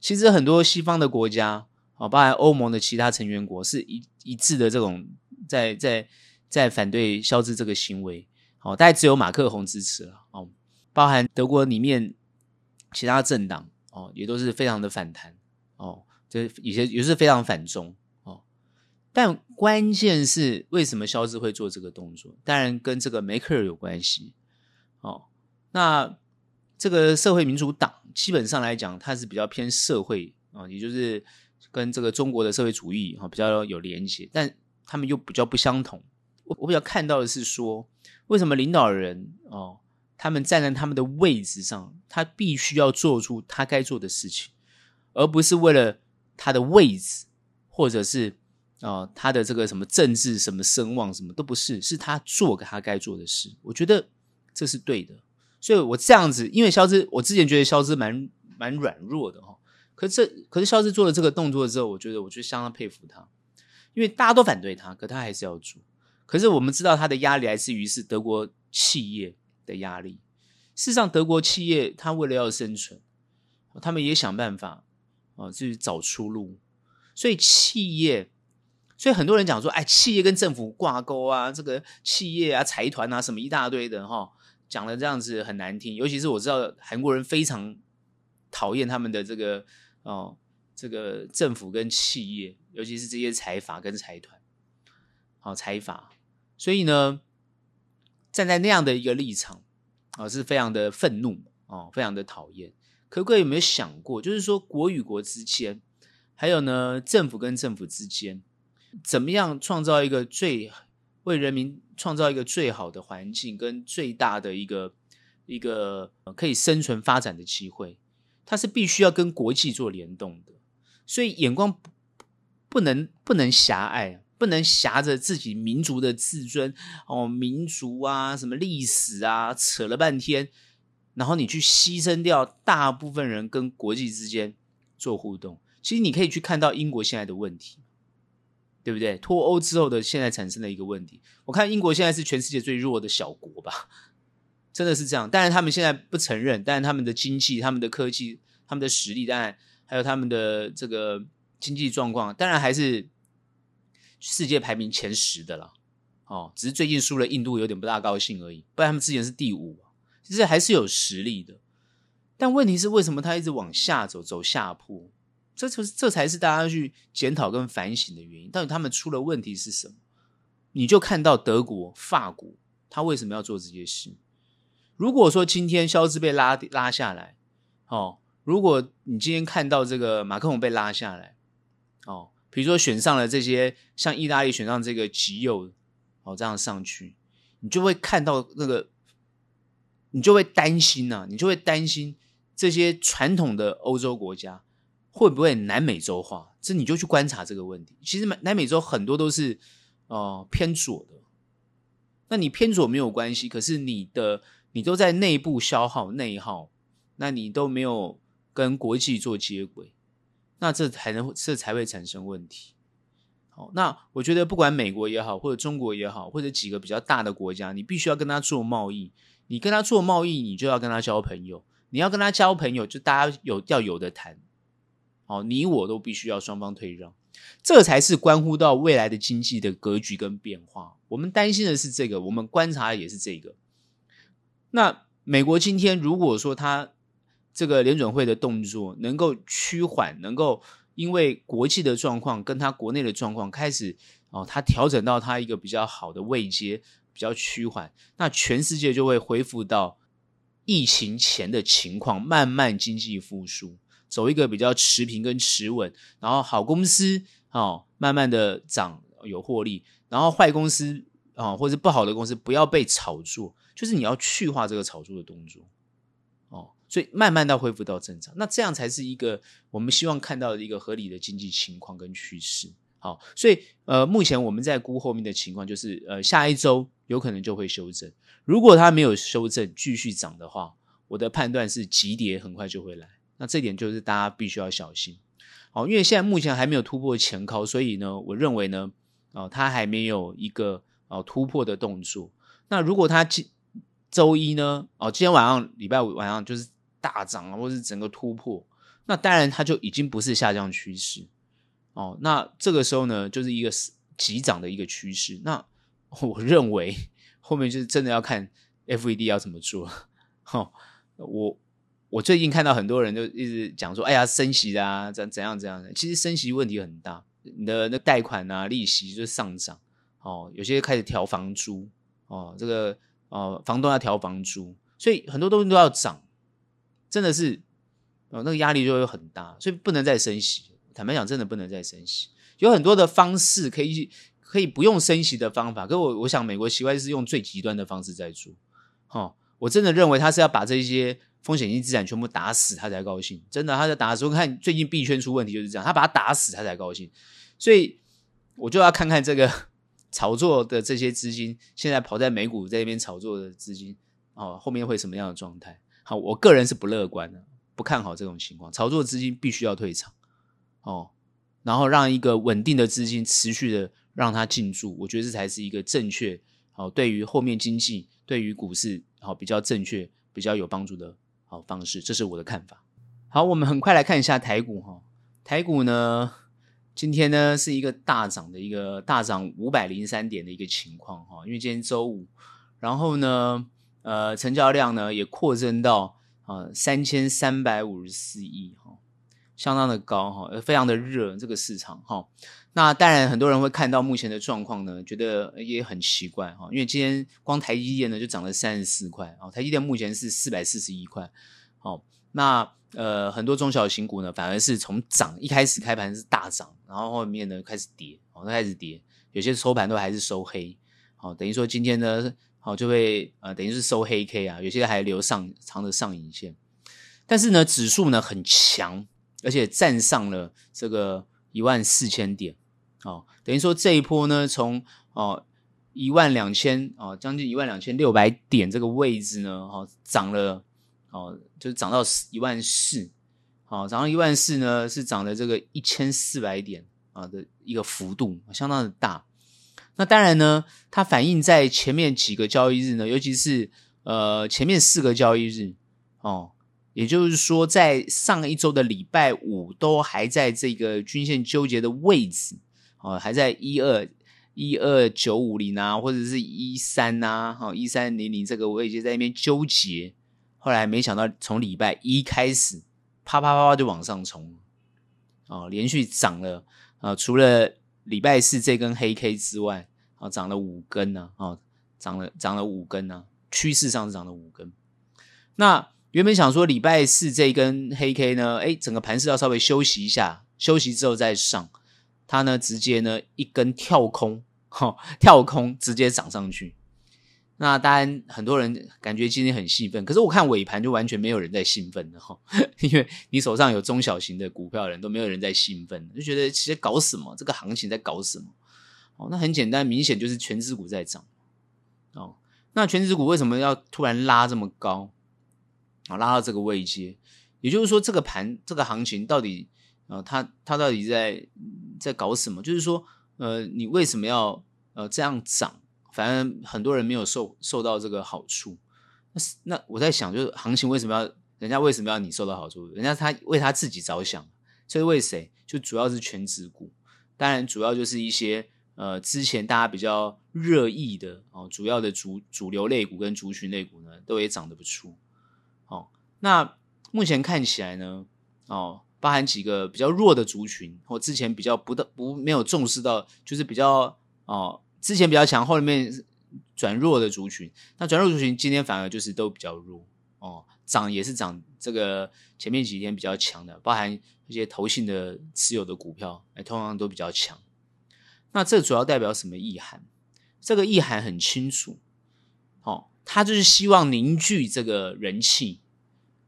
[0.00, 5.06] 其实很多西方的国家啊、包含欧盟的其他成员国，是一一致的这种
[5.46, 6.08] 在在
[6.48, 8.26] 在反对肖兹这个行为。
[8.62, 10.22] 哦，大概只有马克宏支持了。
[10.30, 10.48] 哦，
[10.94, 12.14] 包含德国里面
[12.94, 13.68] 其他政党。
[13.90, 15.34] 哦，也都是非常的反弹
[15.76, 17.94] 哦，这有些也是非常反中。
[19.16, 22.36] 但关键是为什么肖志会做这个动作？
[22.44, 24.34] 当然跟这个梅克尔有关系
[25.00, 25.24] 哦。
[25.70, 26.18] 那
[26.76, 31.24] 这个社会民主党基本上来讲，它是比较偏社会啊、哦，也就是
[31.72, 36.04] 跟这个中国的社会主义啊、哦、比较有连结，但他们又比较不相同。
[36.44, 37.88] 我我比较看到的是说，
[38.26, 39.78] 为什么领导人哦？
[40.18, 44.52] 他们站在他们的位置上，他必须要做出他该做的事情，
[45.14, 46.00] 而不是为了
[46.36, 47.24] 他的位置，
[47.70, 48.36] 或者是
[48.80, 53.50] 啊、他的这个什么政治、什么声望，什么都不是，是他做他该做的事。
[53.62, 54.08] 我觉得
[54.52, 55.14] 这是对的，
[55.60, 59.56] 所以我这样子，因为肖兹，我之前觉得肖兹蛮蛮软弱的哈，
[59.94, 63.28] 可是这可是肖兹做了这个动作之后，我觉得我就相当佩服他，
[63.94, 65.80] 因为大家都反对他，可他还是要做。
[66.26, 69.36] 可是我们知道他的压力来自于是德国企业。
[69.66, 70.20] 的压力，
[70.76, 73.00] 事实上，德国企业他为了要生存，
[73.82, 74.84] 他们也想办法
[75.34, 76.60] 啊，去找出路。
[77.16, 78.30] 所以企业，
[78.96, 84.32] 所以很多人讲说，哎，企业跟政府挂钩啊，这个企业啊、财团啊，什么一大堆的哈，
[84.68, 85.94] 讲的这样子很难听。
[85.94, 87.76] 尤其是我知道韩国人非常
[88.50, 89.64] 讨厌他们的这个
[90.02, 90.36] 哦，
[90.74, 94.40] 这个政府跟企业，尤其是这些财阀跟财团，
[95.40, 96.12] 好财阀。
[96.56, 97.20] 所以呢。
[98.32, 99.62] 站在那样的一个立场
[100.18, 102.70] 啊，是非常的愤怒哦，非常的讨厌。
[103.08, 105.80] 可各位有没有想过，就是说国与国之间，
[106.34, 108.42] 还有呢政府跟政府之间，
[109.02, 110.70] 怎么样创造一个最
[111.24, 114.94] 为人民创造一个最好的环境，跟最大的一个
[115.46, 117.98] 一个可以生存发展的机会？
[118.44, 120.52] 它是必须要跟国际做联动的，
[121.06, 121.90] 所以眼光不
[122.68, 124.22] 不能不能狭隘。
[124.38, 126.74] 不能挟着自己民族的自尊
[127.06, 130.50] 哦，民族啊，什么历史啊，扯了半天，
[131.14, 134.54] 然后你去牺牲掉大部分人跟国际之间
[134.98, 135.58] 做互动。
[135.80, 137.78] 其实你可以去看到英国现在的问题，
[138.86, 139.18] 对不对？
[139.18, 143.88] 脱欧之后的现在产生的一个问题，我看英国现在是全世界最弱的小国吧，
[144.72, 145.28] 真的是这样。
[145.28, 151.24] 但是他们现在不承认，但是他们的经济、他们的科技、他们的实力，当然还有他们的这个
[151.58, 153.08] 经济状况，当然还是。
[154.18, 155.74] 世界排名前十的了，
[156.24, 158.64] 哦，只是最近输了印度，有点不大高兴而已。
[158.74, 159.78] 不然他们之前是第五，
[160.22, 161.60] 其实还是有实力的。
[162.38, 165.12] 但问题是，为什么他一直往下走，走下坡？
[165.56, 168.50] 这就是这才是大家去检讨跟反省的原因。
[168.50, 169.94] 到底他们出了问题是什么？
[170.72, 172.52] 你就看到德国、法国，
[172.90, 174.14] 他为什么要做这些事？
[174.96, 177.36] 如果说今天肖兹被拉拉下来，
[177.88, 181.36] 哦，如果你今天看到这个马克龙被拉下来，
[182.06, 182.28] 哦。
[182.48, 185.70] 比如说选上了这些，像意大利选上这个极右，
[186.22, 187.14] 哦，这样上去，
[187.60, 188.88] 你就会看到那个，
[190.12, 192.16] 你就会担心呐、你就会担心
[192.54, 194.62] 这些传统的欧洲国家
[195.16, 196.50] 会不会南美洲化？
[196.60, 197.96] 这你就去观察这个问题。
[198.02, 199.58] 其实南美洲很多都是
[200.08, 201.22] 哦、呃、偏左的，
[202.28, 206.68] 那你偏左没有关系，可是你的你都在内部消耗内耗，
[207.16, 208.20] 那你都没有
[208.52, 209.94] 跟国际做接轨，
[210.58, 212.74] 那这才能这才会产生问题。
[213.48, 219.12] 好，那我觉得不管美国也好，或者中国也好，或者几个比较大的国家，你必须要跟他做贸易，
[219.46, 224.38] 你跟他做贸易，你就要跟他交朋友，你要跟他交朋友，就大家有要有的谈。
[225.26, 227.12] 好，你我都必须要双方退让。
[227.62, 230.96] 这才是关乎到未来的经济的格局跟变化。
[231.08, 233.54] 我们担心的是这个，我们观察的也是这个。
[234.70, 236.92] 那美国今天如果说它
[237.52, 240.62] 这个联准会的动作能够趋缓，能够
[240.94, 243.96] 因为国际的状况跟它国内的状况开始
[244.30, 246.80] 哦，它调整到它一个比较好的位阶，
[247.12, 249.98] 比较趋缓，那全世界就会恢复到
[250.64, 253.76] 疫情前的情况，慢慢经济复苏。
[254.08, 265.62] 走一个比较持平跟持稳，然后好公司哦，慢慢的涨有获利，然后坏公司啊、哦，或者是不好的公司不要被炒作，就是你要去化这个炒作的动作
[266.48, 269.40] 哦，所以慢慢的恢复到正常，那这样才是一个
[269.70, 272.72] 我们希望看到的一个合理的经济情况跟趋势。
[272.98, 278.10] 好，所以呃，目前我们在估后面的情况就是呃，下一周有可能就会修正，
[278.44, 280.74] 如果它没有修正继续涨的话，
[281.08, 283.08] 我的判断是急跌很快就会来。
[283.38, 285.18] 那这点就是大家必须要小心，
[285.72, 288.90] 哦，因为现在目前还没有突破前高，所以呢，我认为呢，
[289.32, 292.30] 哦，它还没有一个哦突破的动作。
[292.68, 293.50] 那如果它今
[294.10, 296.68] 周一呢，哦，今天晚上礼拜五晚上就是
[297.00, 298.66] 大涨啊，或是整个突破，
[299.04, 301.26] 那当然它就已经不是下降趋势，
[301.92, 303.70] 哦，那这个时候呢，就是一个
[304.16, 305.40] 急涨的一个趋势。
[305.44, 305.62] 那
[306.22, 306.96] 我认为
[307.40, 308.50] 后面就是真的要看
[308.86, 309.90] FED 要怎么做，
[310.52, 310.72] 哦，
[311.16, 311.58] 我。
[312.16, 315.92] 我最近看到很多人就一直讲说：“哎呀，升息啊，怎怎样怎样的？
[315.92, 319.78] 其实升息问题很大，你的那贷款啊，利息就是上涨
[320.22, 321.90] 哦，有些开始调房租
[322.28, 322.96] 哦，这个
[323.28, 326.22] 哦，房东要调房租，所以很多东西都要涨，
[327.10, 327.60] 真的是
[328.30, 330.70] 哦，那个压力就会很大，所以不能再升息。
[330.94, 332.28] 坦白讲，真的不能再升息。
[332.60, 334.08] 有很多的方式可以
[334.40, 338.54] 可以不用升息的方法，可是我我想美国习惯是用最极端的方式在做。
[339.10, 341.18] 哦，我真的认为他是要把这些。
[341.46, 343.40] 风险性资产全部打死，他才高兴。
[343.48, 347.08] 真的，他在打的时候，看最近币圈出问题就是这样，他把它打死，他才高兴。
[347.56, 348.00] 所以
[348.56, 349.48] 我就要看看这个
[350.10, 353.96] 炒作的这些资金，现在跑在美股在那边炒作的资金，
[354.34, 355.78] 哦，后面会什么样的状态？
[356.02, 357.44] 好，我个人是不乐观的，
[357.76, 358.72] 不看好这种情况。
[358.72, 360.12] 炒作资金必须要退场，
[360.82, 361.10] 哦，
[361.62, 366.40] 然后让一个稳定的资金持续的让它进驻，我觉得这才是一个正确，
[366.72, 371.16] 好，对于后面经济，对于股市，好，比较正确，比较有帮助的。
[371.62, 372.82] 方式，这是我的看法。
[373.28, 375.00] 好，我们很快来看一下台股哈。
[375.44, 376.32] 台股呢，
[376.94, 381.44] 今天呢是一个大涨的一个大涨五百零三点的一个情况哈。
[381.46, 382.26] 因为今天周五，
[382.80, 383.66] 然后呢，
[384.02, 388.98] 呃，成交量呢也扩增到啊三千三百五十四亿哈，
[389.56, 392.26] 相当的高哈，非常的热这个市场哈。
[392.76, 401.30] 那当然，很多人会看到目前的状况呢，觉得也很奇怪哈，因为今天光台积电呢就涨了三十四块啊，台积电目前是四百四十一块，
[401.78, 409.00] 好，那呃很多中小型股呢反而是从涨一开始开盘是大涨，然后后面呢开始跌，哦，开始跌，
[409.32, 410.76] 有些收盘都还是收黑，
[411.16, 416.54] 好，等于说今天呢，好就会呃等于是收黑 K 啊，有些还留上长的上影线，
[417.26, 419.06] 但是呢指数呢很强，
[419.42, 422.54] 而且站上了这个一万四千点。
[423.04, 424.82] 哦，等于说这一波呢，从
[425.12, 425.44] 哦
[425.92, 430.64] 一万两千哦将近一万两千六百点这个位置呢，哦涨了
[431.10, 433.10] 哦，就涨到一万四，
[433.64, 439.24] 好，涨到一万四呢是涨了这个一千四百点啊的一个幅度，相当的大。
[439.96, 443.70] 那当然呢，它反映在前面几个交易日呢，尤其是
[444.02, 445.74] 呃前面四个交易日
[446.20, 446.52] 哦，
[446.92, 452.56] 也就是说在上一周的礼拜五都还在这个均线纠结的位置。
[453.06, 454.08] 哦，还在一二
[454.54, 460.12] 一二九五零啊，或者是一三呐，哈一三零零这个我已经在那边纠结，
[460.58, 462.82] 后来没想到从礼拜一开始，
[463.24, 464.56] 啪啪啪啪就往上冲，
[465.46, 466.64] 哦，连续涨了
[466.98, 471.58] 啊，除了礼拜四这根黑 K 之外，啊，涨了五根呢，啊，
[472.00, 474.72] 涨了涨了五根呢，趋势上是涨了五根。
[475.54, 481.70] 那原本想说礼拜四这根黑 K 呢，哎，整个盘势要稍微休息一下，休息之后再上。
[482.26, 486.74] 它呢，直接呢一根跳空，哈，跳空直接涨上去。
[487.58, 492.38] 那当然，很多人感觉今天很兴奋，可是我看尾盘就完全没有人在兴奋的哈，
[492.80, 497.34] 因为你手上有中小型的股票人都没有人在兴奋，就觉得其实搞什么？
[497.34, 498.46] 这个行情在搞什么？
[499.16, 501.24] 哦，那很简单，明显就是全指股在涨。
[502.12, 502.36] 哦，
[502.74, 505.10] 那全指股为什么要突然拉这么高？
[506.08, 507.16] 啊，拉到这个位阶，
[507.62, 509.68] 也就是说，这个盘这个行情到底
[510.08, 511.46] 啊，它它到底在
[511.98, 512.62] 在搞什么？
[512.62, 513.04] 就是说，
[513.36, 514.64] 呃，你为什么要
[514.94, 515.80] 呃这样涨？
[516.12, 518.78] 反正很多人没有受受到这个好处。
[519.32, 522.86] 那那我在想，就是行情为什么要人家为什么要你受到好处？
[522.88, 524.48] 人家他为他自己着想，
[524.88, 525.52] 所以为谁？
[525.66, 526.92] 就主要是权值股，
[527.36, 535.18] 当然主要就是一些呃之前大家比较热议的哦，主要的主主流类股跟族群类股呢，都也涨得不错。
[535.88, 536.06] 哦，
[536.38, 536.76] 那
[537.10, 538.26] 目前看起来呢，
[538.68, 544.80] 哦，包含几个比较弱的族群，或之前比较不的不没有重视到，就是比较哦。
[544.98, 546.12] 之前比较强，后面
[546.74, 550.04] 转弱的族群，那转弱族群今天反而就是都比较弱
[550.40, 557.60] 哦，涨也是涨这个前面几天比较强的，包含一些投信的持有的股票，哎，通常都比较强。
[558.50, 560.04] 那这主要代表什么意涵？
[560.60, 562.00] 这个意涵很清楚，
[562.82, 565.82] 哦，他就是希望凝聚这个人气，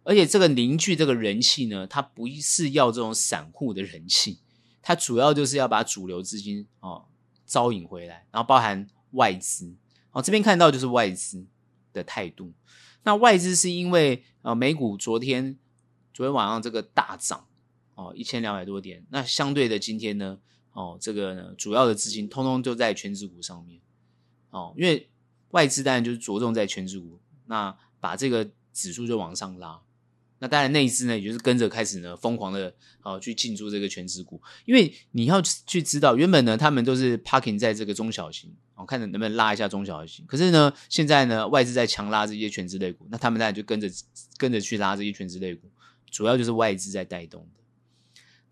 [0.09, 4.39] 而且这个凝聚这个人气呢，它不是要这种散户的人气，
[4.81, 7.05] 它主要就是要把主流资金哦。
[7.51, 9.75] 招引回来，然后包含外资，
[10.11, 11.47] 哦，这边看到就是外资
[11.95, 12.53] 的态度。
[13.05, 15.57] 那外资是因为呃美股昨天
[16.13, 17.47] 昨天晚上这个大涨
[17.95, 19.03] 哦，一千两百多点。
[19.09, 20.39] 那相对的今天呢，
[20.73, 23.81] 哦，这个呢主要的资金通通就在全指股上面
[24.51, 25.09] 哦，因为
[25.53, 29.81] 外资当然就是着重在全指股，那把这个指数就往上拉。
[30.41, 32.73] 那当然，内资呢，也就是跟着开始呢，疯狂的
[33.03, 40.25] 哦去进驻这个权值股，因为你要去知道，原本呢，他们都是 parking 在这个中小型，哦，看能不能拉一下中小型。
[40.27, 43.89] 可是呢，现在呢，外资在强拉这些权值类股，那他们当然就跟着
[44.37, 45.69] 跟着去拉这些权值类股，
[46.09, 47.61] 主要就是外资在带动的。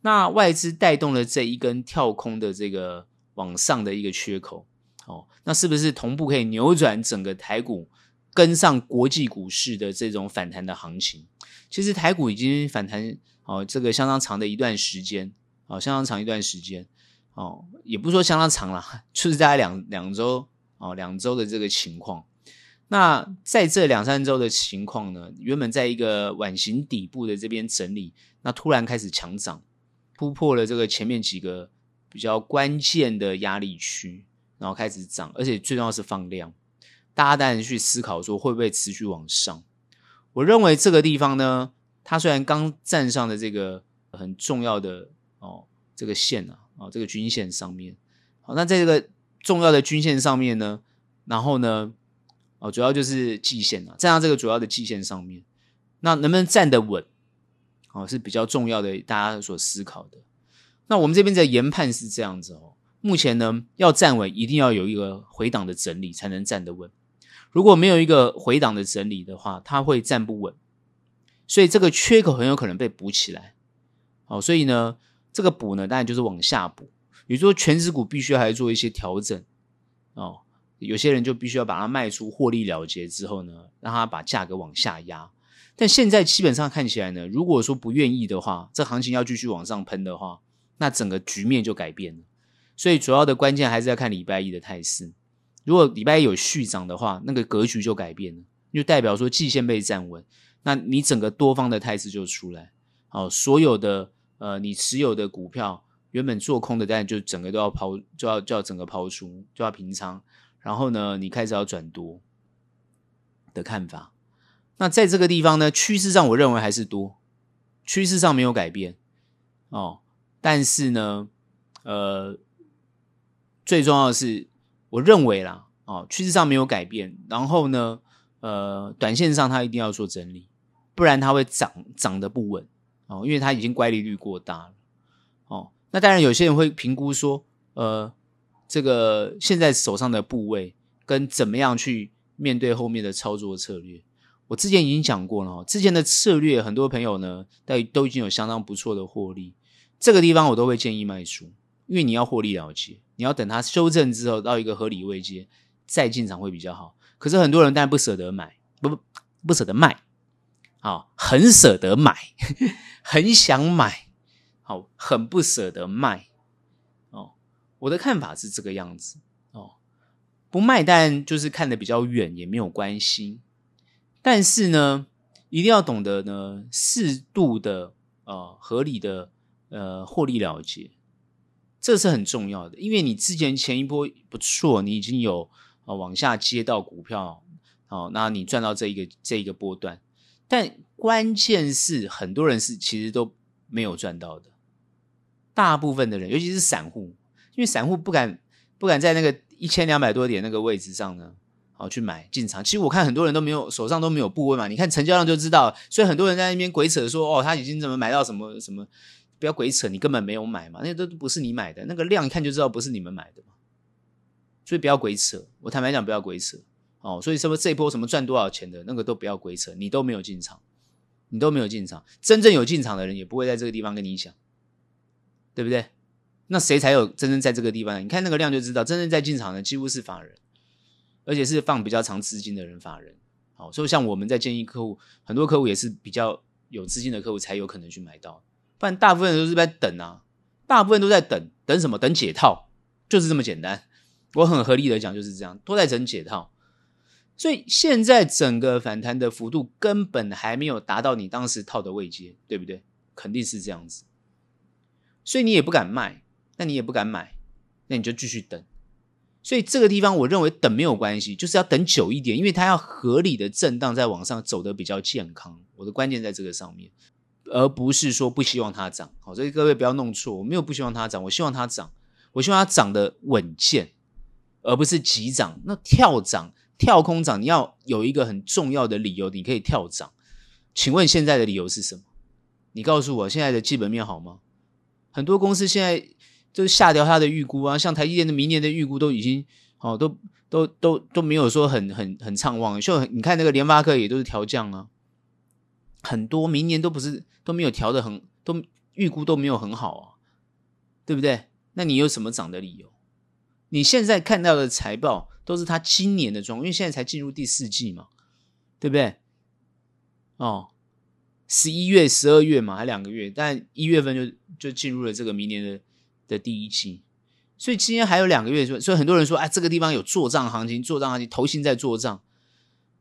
[0.00, 4.66] 那外资带动了这一根跳空的这个往上的一个缺口，
[5.06, 7.88] 哦，那是不是同步可以扭转整个台股？
[8.36, 11.26] 跟上国际股市的这种反弹的行情，
[11.70, 15.32] 其实台股已经反弹哦，这个相当长的一段时间
[15.68, 16.86] 哦，相当长一段时间
[17.32, 20.46] 哦，也不说相当长了， 就是大概两两周
[20.76, 22.26] 哦，两周的这个情况。
[22.88, 29.62] 那在这两三周的情况呢，原本在一个碗形底部的这边整理，那突然开始强涨，
[30.18, 31.70] 突破了这个前面几个
[32.10, 34.26] 比较关键的压力区，
[34.58, 36.52] 然后开始涨，而且最重要是放量。
[37.16, 39.62] 大家当然去思考说会不会持续往上？
[40.34, 41.72] 我认为这个地方呢，
[42.04, 45.64] 它虽然刚站上的这个很重要的哦
[45.96, 47.96] 这个线啊，哦这个均线上面，
[48.42, 49.08] 好，那在这个
[49.40, 50.82] 重要的均线上面呢，
[51.24, 51.94] 然后呢，
[52.58, 55.42] 哦主要就是季线啊，站上这个主要的季线上面，
[56.00, 57.02] 那能不能站得稳？
[57.92, 60.18] 哦是比较重要的，大家所思考的。
[60.88, 66.90] 那我们这边的研判是这样子哦，目前呢要站稳，一定要有一个回档的整理，才能站得稳。
[67.56, 70.52] 如果没有一个回档的整理的话，它会站不稳，
[71.46, 73.54] 所以这个缺口很有可能被补起来。
[74.26, 74.98] 哦，所以呢，
[75.32, 76.90] 这个补呢，当然就是往下补。
[77.26, 79.42] 比如说，全指股必须要还做一些调整
[80.12, 80.40] 哦。
[80.80, 85.30] 有些人就必须要把它卖出，获利了结之后呢，让它把价格往下压。
[85.74, 90.40] 但现在基本上看起来呢，如果说不愿意的话，这行情要继续往上喷的话，
[90.76, 92.22] 那整个局面就改变了。
[92.76, 95.14] 所以主要的关键还是要看礼拜一的态势。
[95.66, 100.24] 如果礼拜一有续涨的话，那个格局就改变了，就代表说季线被站稳，
[100.62, 102.70] 那你整个多方的态势就出来。
[103.08, 110.22] 好，所有的呃你持有的股票原本做空的，当然就整个都要抛，就要就要整个抛出，就要平仓。
[110.60, 112.20] 然后呢，你开始要转多
[113.52, 114.12] 的看法。
[114.76, 117.16] 那在这个地方呢，趋势上我认为还是多，
[117.84, 118.94] 趋势上没有改变
[119.70, 119.98] 哦。
[120.40, 121.28] 但是呢，
[121.82, 122.38] 呃，
[123.64, 124.46] 最重要的是。
[124.90, 128.00] 我认为啦，哦，趋势上没有改变，然后呢，
[128.40, 130.48] 呃，短线上它一定要做整理，
[130.94, 132.66] 不然它会涨涨得不稳
[133.06, 134.72] 哦，因为它已经乖离率过大了
[135.48, 135.68] 哦。
[135.90, 137.44] 那当然，有些人会评估说，
[137.74, 138.12] 呃，
[138.68, 144.02] 这个现在手上的部位跟怎么样去面对后面的操作策略。
[144.48, 149.54] 我之前已经讲过了哦，之前的策略，很多朋友呢，都都已经有相当不错的获利，
[149.98, 151.50] 这个地方我都会建议卖出。
[151.86, 155.48] 因为你要获利了结，你要等它修正之后到一个合理位阶
[155.86, 156.96] 再进场会比较好。
[157.18, 159.02] 可是很多人当然不舍得买，不不
[159.46, 160.02] 不舍得卖，
[160.80, 162.14] 好，很舍得买，
[163.02, 164.08] 很想买，
[164.62, 166.28] 好，很不舍得卖。
[167.10, 167.32] 哦，
[167.78, 169.18] 我的看法是这个样子
[169.52, 169.76] 哦，
[170.50, 173.40] 不卖但就是看得比较远也没有关系，
[174.20, 175.06] 但是呢，
[175.48, 179.30] 一定要懂得呢适度的呃合理的
[179.68, 180.90] 呃获利了结。
[181.86, 185.48] 这是很重要的，因为你之前前一波不错，你已经有
[185.84, 187.40] 啊往下接到股票，
[187.86, 190.00] 哦，那你赚到这一个这一个波段，
[190.48, 193.32] 但关键是很多人是其实都
[193.70, 194.50] 没有赚到的，
[195.54, 197.14] 大部分的人，尤其是散户，
[197.54, 198.40] 因为散户不敢
[198.78, 201.34] 不敢在那个一千两百多点那个位置上呢，
[201.70, 202.64] 好去买进场。
[202.64, 208.88] 其实我看很多人都没有手上都没有部位嘛，你看成交量就知道，所以很多人在那边鬼扯说，哦，他已经怎么买到什么什么。
[209.38, 213.54] 不要鬼扯，你根本没有买嘛，那都不是你买的，那个量一看就知道不是你们买的嘛，
[214.64, 215.46] 所以不要鬼扯。
[215.60, 216.58] 我坦白讲，不要鬼扯
[217.00, 217.20] 哦。
[217.22, 220.60] 所以什么这一波什么赚多少钱的那个都不要鬼扯，你都没有进场，
[221.28, 224.32] 你都没有进场，真正有进场的人也不会在这个地方跟你讲，
[225.54, 225.86] 对不对？
[226.48, 228.02] 那谁才有真正在这个地方？
[228.02, 230.34] 你看那个量就知道，真正在进场的几乎是法人，
[231.24, 233.16] 而且是放比较长资金的人，法人。
[233.54, 238.42] 好，所以像我们在建议客户，很多客户也是比较有资金的客户才有可能去买到。
[238.78, 240.22] 不然大部分人都是在等啊，
[240.66, 241.98] 大部分都在等，等什么？
[241.98, 242.68] 等解套，
[243.08, 243.84] 就是这么简单。
[244.34, 246.52] 我很合理的讲就是这样，都在等解套。
[247.38, 252.82] 所以现在整个反弹的幅度根本还没有达到你当时套的位阶，对不对？
[253.14, 254.04] 肯定是这样子。
[255.24, 256.22] 所以你也不敢卖，
[256.56, 257.34] 那你也不敢买，
[257.88, 258.62] 那你就继续等。
[259.42, 265.62] 所以这个地方我认为等没有关系，就是要等久一点，因为它要合理的震荡在往上走得比较健康。
[265.76, 266.90] 我的关键在这个上面。
[267.52, 271.92] 而不是说不希望它涨，好，所以各位不要弄错，我没有不希望它涨，我希望它涨，
[272.32, 273.92] 我希望它涨得稳健，
[274.62, 275.60] 而不是急涨。
[275.64, 280.12] 那跳涨、跳空涨，你要有一个很重要的理由，你可以跳涨。
[280.74, 282.02] 请问现在的理由是什么？
[282.72, 284.40] 你告诉我，现在的基本面好吗？
[285.10, 286.06] 很多公司现在
[286.52, 289.46] 就是下调它的预估啊，像台积电的明年的预估都已经，
[289.78, 290.18] 哦，都
[290.50, 294.88] 都都都没有说很很很畅旺，就你看那个联发科也都是调降啊。
[296.06, 300.04] 很多明年都不是都没有调的很，都预估都没有很好啊，
[301.04, 301.48] 对不对？
[301.72, 302.92] 那你有什么涨的理由？
[303.70, 308.06] 你现在看到的财报都是他今年的状况，因为现在才进入第四季嘛，
[308.78, 309.16] 对不对？
[310.36, 310.68] 哦，
[311.48, 315.80] 十一月、十二月嘛，还两个月，但一月份就就进入了这个明年的
[316.28, 317.02] 的第一季，
[317.58, 322.22] 所以今天还有两个月，所以很多人说，哎，这个地方有做账行情，做账行情，投信在做账，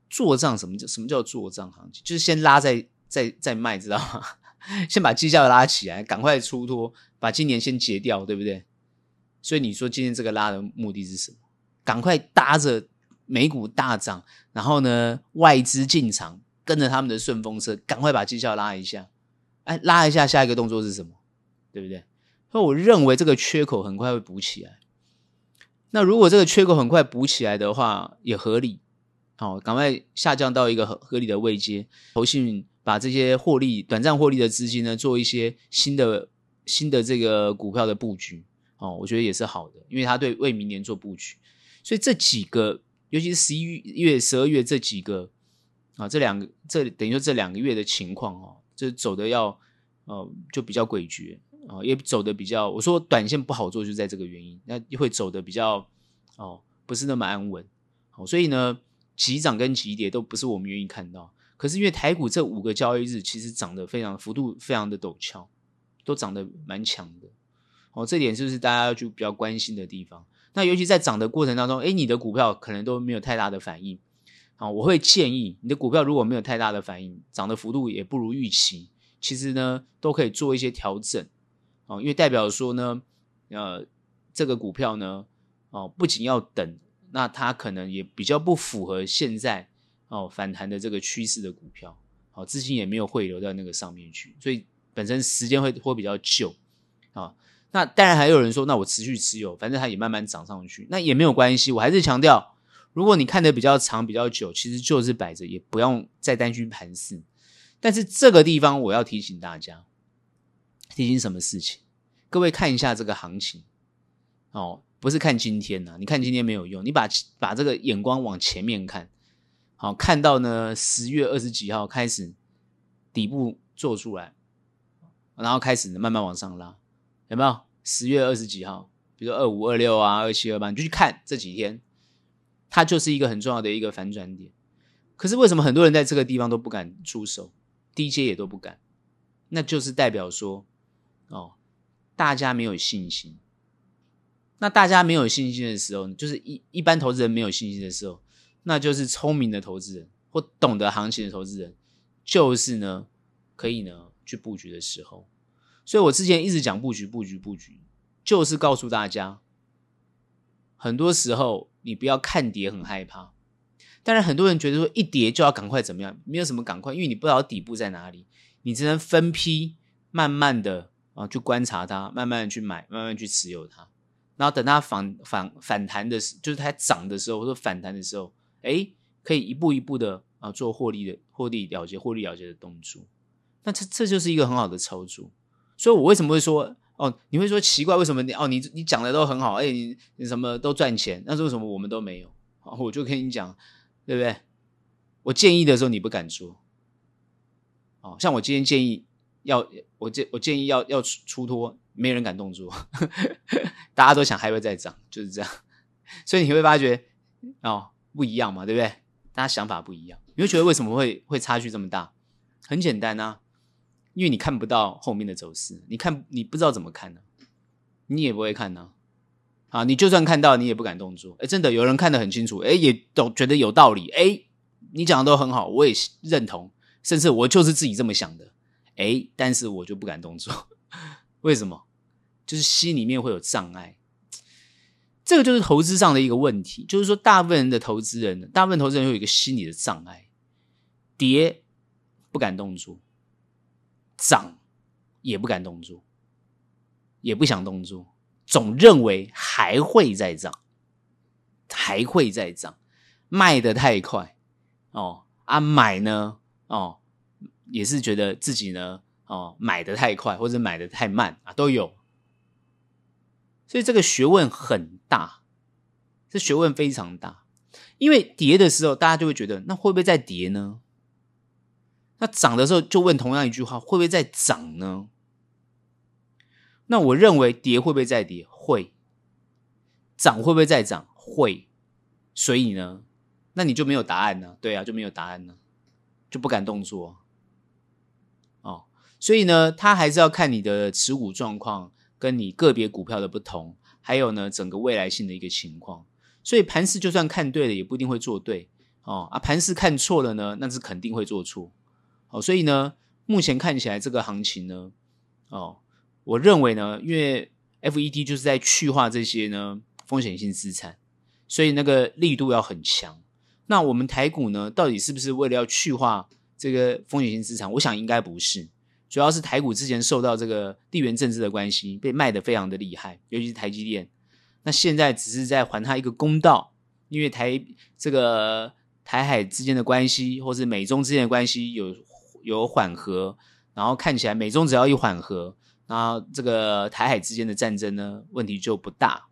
[0.09, 2.01] 做账什么叫什么叫做账行情？
[2.03, 2.87] 就是先拉在。
[3.15, 4.21] 再再卖，知道吗？
[4.89, 8.65] 先把绩效拉起来，赶快出脱，把今年先结掉，对不对？
[9.41, 11.37] 所以你说今天这个拉的目的是什么？
[11.85, 12.87] 赶快搭着
[13.25, 19.07] 美股大涨，然后呢，外资进场，跟着他们的顺风车，赶快把绩效拉一下。
[19.63, 21.13] 哎，拉一下，下一个动作是什么？
[21.71, 22.03] 对不对？
[22.51, 24.79] 所以我认为这个缺口很快会补起来。
[25.91, 28.81] 那如果这个缺口很快补起来的话，也合理。
[29.37, 32.65] 好，赶快下降到一个合合理的位阶，投信。
[32.85, 36.29] 把这些获利、短暂获利的资金呢，做一些新的、
[36.67, 38.43] 新的这个股票的布局
[38.77, 41.35] 哦，我觉得也是好的，因为他对为明年做布局，
[41.83, 42.79] 所以这几个，
[43.09, 45.31] 尤其是十一月、十二月这几个
[45.95, 49.59] 啊，这两个，这等于说这两个月的情况哦，就走的要
[50.03, 55.89] 呃，就比较诡谲啊，也走的比较，我说短线不好做，就在这个原因，那会走的比较
[56.37, 57.65] 哦，不是那么安稳，
[58.11, 58.77] 好，所以呢，
[59.15, 61.31] 急涨跟急跌都不是我们愿意看到。
[61.57, 65.47] 可是因为台股这五个交易日其实涨得非常幅度非常的陡峭，
[66.03, 67.27] 都涨得蛮强的，
[67.93, 70.25] 哦，这点就是大家就比较关心的地方。
[70.53, 73.97] 那尤其在涨的过程当中，诶，你的股票可能都没有太大的反应，
[74.57, 78.89] 啊，我会建议你的股票如果没有太大的反应，涨的幅度也不如预期，
[79.19, 81.25] 其实呢都可以做一些调整，
[81.87, 83.01] 哦，因为代表说呢，
[83.49, 83.85] 呃，
[84.33, 85.25] 这个股票呢，
[85.69, 86.77] 哦，不仅要等，
[87.11, 89.69] 那它可能也比较不符合现在。
[90.07, 91.97] 哦，反弹的这个趋势的股票，
[92.31, 96.55] 好，资金也没有汇流到那个上面去，所以本身时间会会比较久
[97.13, 97.33] 啊。
[97.71, 101.71] 那当然还有人说，那我持续持有，反正它也慢慢涨上去，那也没有关系。
[101.71, 102.55] 我还是强调，
[102.93, 107.21] 如果你看得比较长、比较久，其实就是摆着，也不用再担心盘势。
[107.79, 109.83] 但是这个地方我要提醒大家，
[110.95, 111.81] 提醒什么事情？
[112.29, 113.63] 各位看一下这个行情
[114.51, 119.09] 哦，不是看今天呐，你看今天没有用，你把把这个眼光往前面看。
[119.85, 122.33] 好，看到呢，十月二十几号开始
[123.13, 124.33] 底部做出来，
[125.35, 126.75] 然后开始慢慢往上拉，
[127.27, 127.59] 有没有？
[127.83, 131.79] 十月二十几号，比如说二五二六啊，二七二八，你就去看这几天，
[132.67, 134.49] 它就是一个很重要的一个反转点。
[135.15, 137.53] 可是为什么很多人在这个地方都不敢出手，
[137.93, 138.79] 低阶也都不敢？
[139.49, 140.65] 那就是代表说，
[141.27, 141.51] 哦，
[142.15, 143.37] 大家没有信心。
[144.57, 148.19] 那大家没有信心的时候，就是一一般投资人没有信心的时候。
[148.67, 151.73] 那就是聪明的投资人或懂得行情的投资人，
[152.23, 153.07] 就是呢，
[153.55, 155.27] 可以呢去布局的时候。
[155.85, 157.79] 所以我之前一直讲布局、布局、布局，
[158.23, 159.39] 就是告诉大家，
[160.75, 163.31] 很多时候你不要看跌很害怕。
[164.03, 168.27] 当然，很多人觉得说一跌就要赶快怎么样，没有什么赶快，因为你不知道底部在哪里，
[168.61, 169.77] 你只能分批
[170.11, 173.87] 慢慢的啊去观察它，慢慢的去买，慢慢去持有它，
[174.37, 178.31] 然后等它反反反弹的时，就是它涨的时候或者反弹的时候，
[178.65, 178.89] 哎，
[179.23, 183.03] 可以一步一步的啊做获利的获利了结、获利了结的动作。
[183.63, 185.31] 那这这就是一个很好的操作。
[185.77, 187.19] 所以我为什么会说哦？
[187.29, 188.47] 你会说奇怪，为什么你哦？
[188.47, 192.31] 你你讲的都很好，哎，你你什么都赚钱，那为什么我们都没有？
[192.79, 193.55] 我就跟你讲，
[194.05, 194.35] 对不对？
[195.23, 196.61] 我建议的时候你不敢做，
[198.01, 199.05] 哦，像我今天建议
[199.43, 202.71] 要我建我建议要要出出脱，没人敢动作，
[203.93, 205.51] 大家都想还会再涨，就是这样。
[206.25, 207.05] 所以你会发觉
[207.61, 208.87] 哦，不一样嘛，对不对？
[209.33, 212.13] 大家想法不一样，你会觉得为什么会会差距这么大？
[212.65, 213.41] 很简单啊。
[214.13, 217.19] 因为你看不到后面的走势，你看你不知道怎么看呢、
[218.07, 218.91] 你也不会看呢、
[219.67, 221.35] 啊，你就算看到，你也不敢动作。
[221.39, 224.43] 哎，真的有人看得很清楚，哎，也都觉得有道理，哎，
[224.93, 226.71] 你讲的都很好，我也认同，
[227.03, 228.53] 甚至我就是自己这么想的，
[228.95, 230.69] 哎，但是我就不敢动作，
[231.41, 231.83] 为什么？
[232.45, 233.97] 就是心里面会有障碍，
[235.25, 240.29] 这个就是投资上的一个问题，就是说大部分人的投资人，大部分投资人有一个心理的障碍，
[241.17, 241.63] 跌
[242.31, 242.99] 不敢动作。
[244.17, 244.57] 涨
[245.21, 246.01] 也不敢动作，
[247.19, 248.15] 也不想动作，
[248.45, 250.53] 总认为还会再涨，
[251.69, 252.77] 还会再涨，
[253.27, 254.37] 卖得太快
[254.91, 256.99] 哦啊，买呢哦，
[257.65, 261.93] 也是觉得自己呢哦买得太快或者买得太慢啊都有，
[263.67, 265.41] 所以这个学问很大，
[266.29, 267.45] 这学问非常大，
[267.97, 270.79] 因为跌的时候大家就会觉得那会不会再跌呢？
[272.19, 275.09] 那涨的时候就问同样一句话，会不会再涨呢？
[276.87, 278.45] 那我认为跌会不会再跌？
[278.49, 278.93] 会。
[280.15, 281.07] 涨会不会再涨？
[281.13, 281.67] 会。
[282.33, 283.03] 所以呢，
[283.53, 284.57] 那你就没有答案呢？
[284.61, 285.57] 对啊，就没有答案呢，
[286.29, 287.17] 就不敢动作。
[288.61, 288.85] 哦，
[289.19, 296.05] 所以呢，他还是要看你的持股状况，跟你个别股票的不同，还有呢，整个未来性的一个情况。
[296.43, 298.69] 所以盘势就算看对了，也不一定会做对。
[299.03, 301.71] 哦啊，盘势看错了呢，那是肯定会做错。
[302.29, 302.93] 哦，所以呢，
[303.25, 304.91] 目前看起来这个行情呢，
[305.49, 305.77] 哦，
[306.23, 307.51] 我认为呢，因为
[307.81, 310.97] FED 就是在去化这些呢风险性资产，
[311.47, 313.21] 所以那个力度要很强。
[313.67, 317.71] 那我们台股呢，到底是不是为了要去化这个风险性资产？
[317.73, 318.67] 我想应该不是，
[319.15, 324.09] 主要是台股之前受到这个地缘政治的关系，被卖得非常的厉害，尤其是台积电。
[324.63, 326.73] 那现在只是在还他一个公道，
[327.07, 327.63] 因为台
[327.97, 328.73] 这个
[329.05, 331.95] 台海之间的关系，或是美中之间的关系有。
[332.43, 333.37] 有缓和，
[333.73, 335.55] 然后看起来美中只要一缓和，
[335.87, 339.23] 然后这个台海之间的战争呢，问题就不大。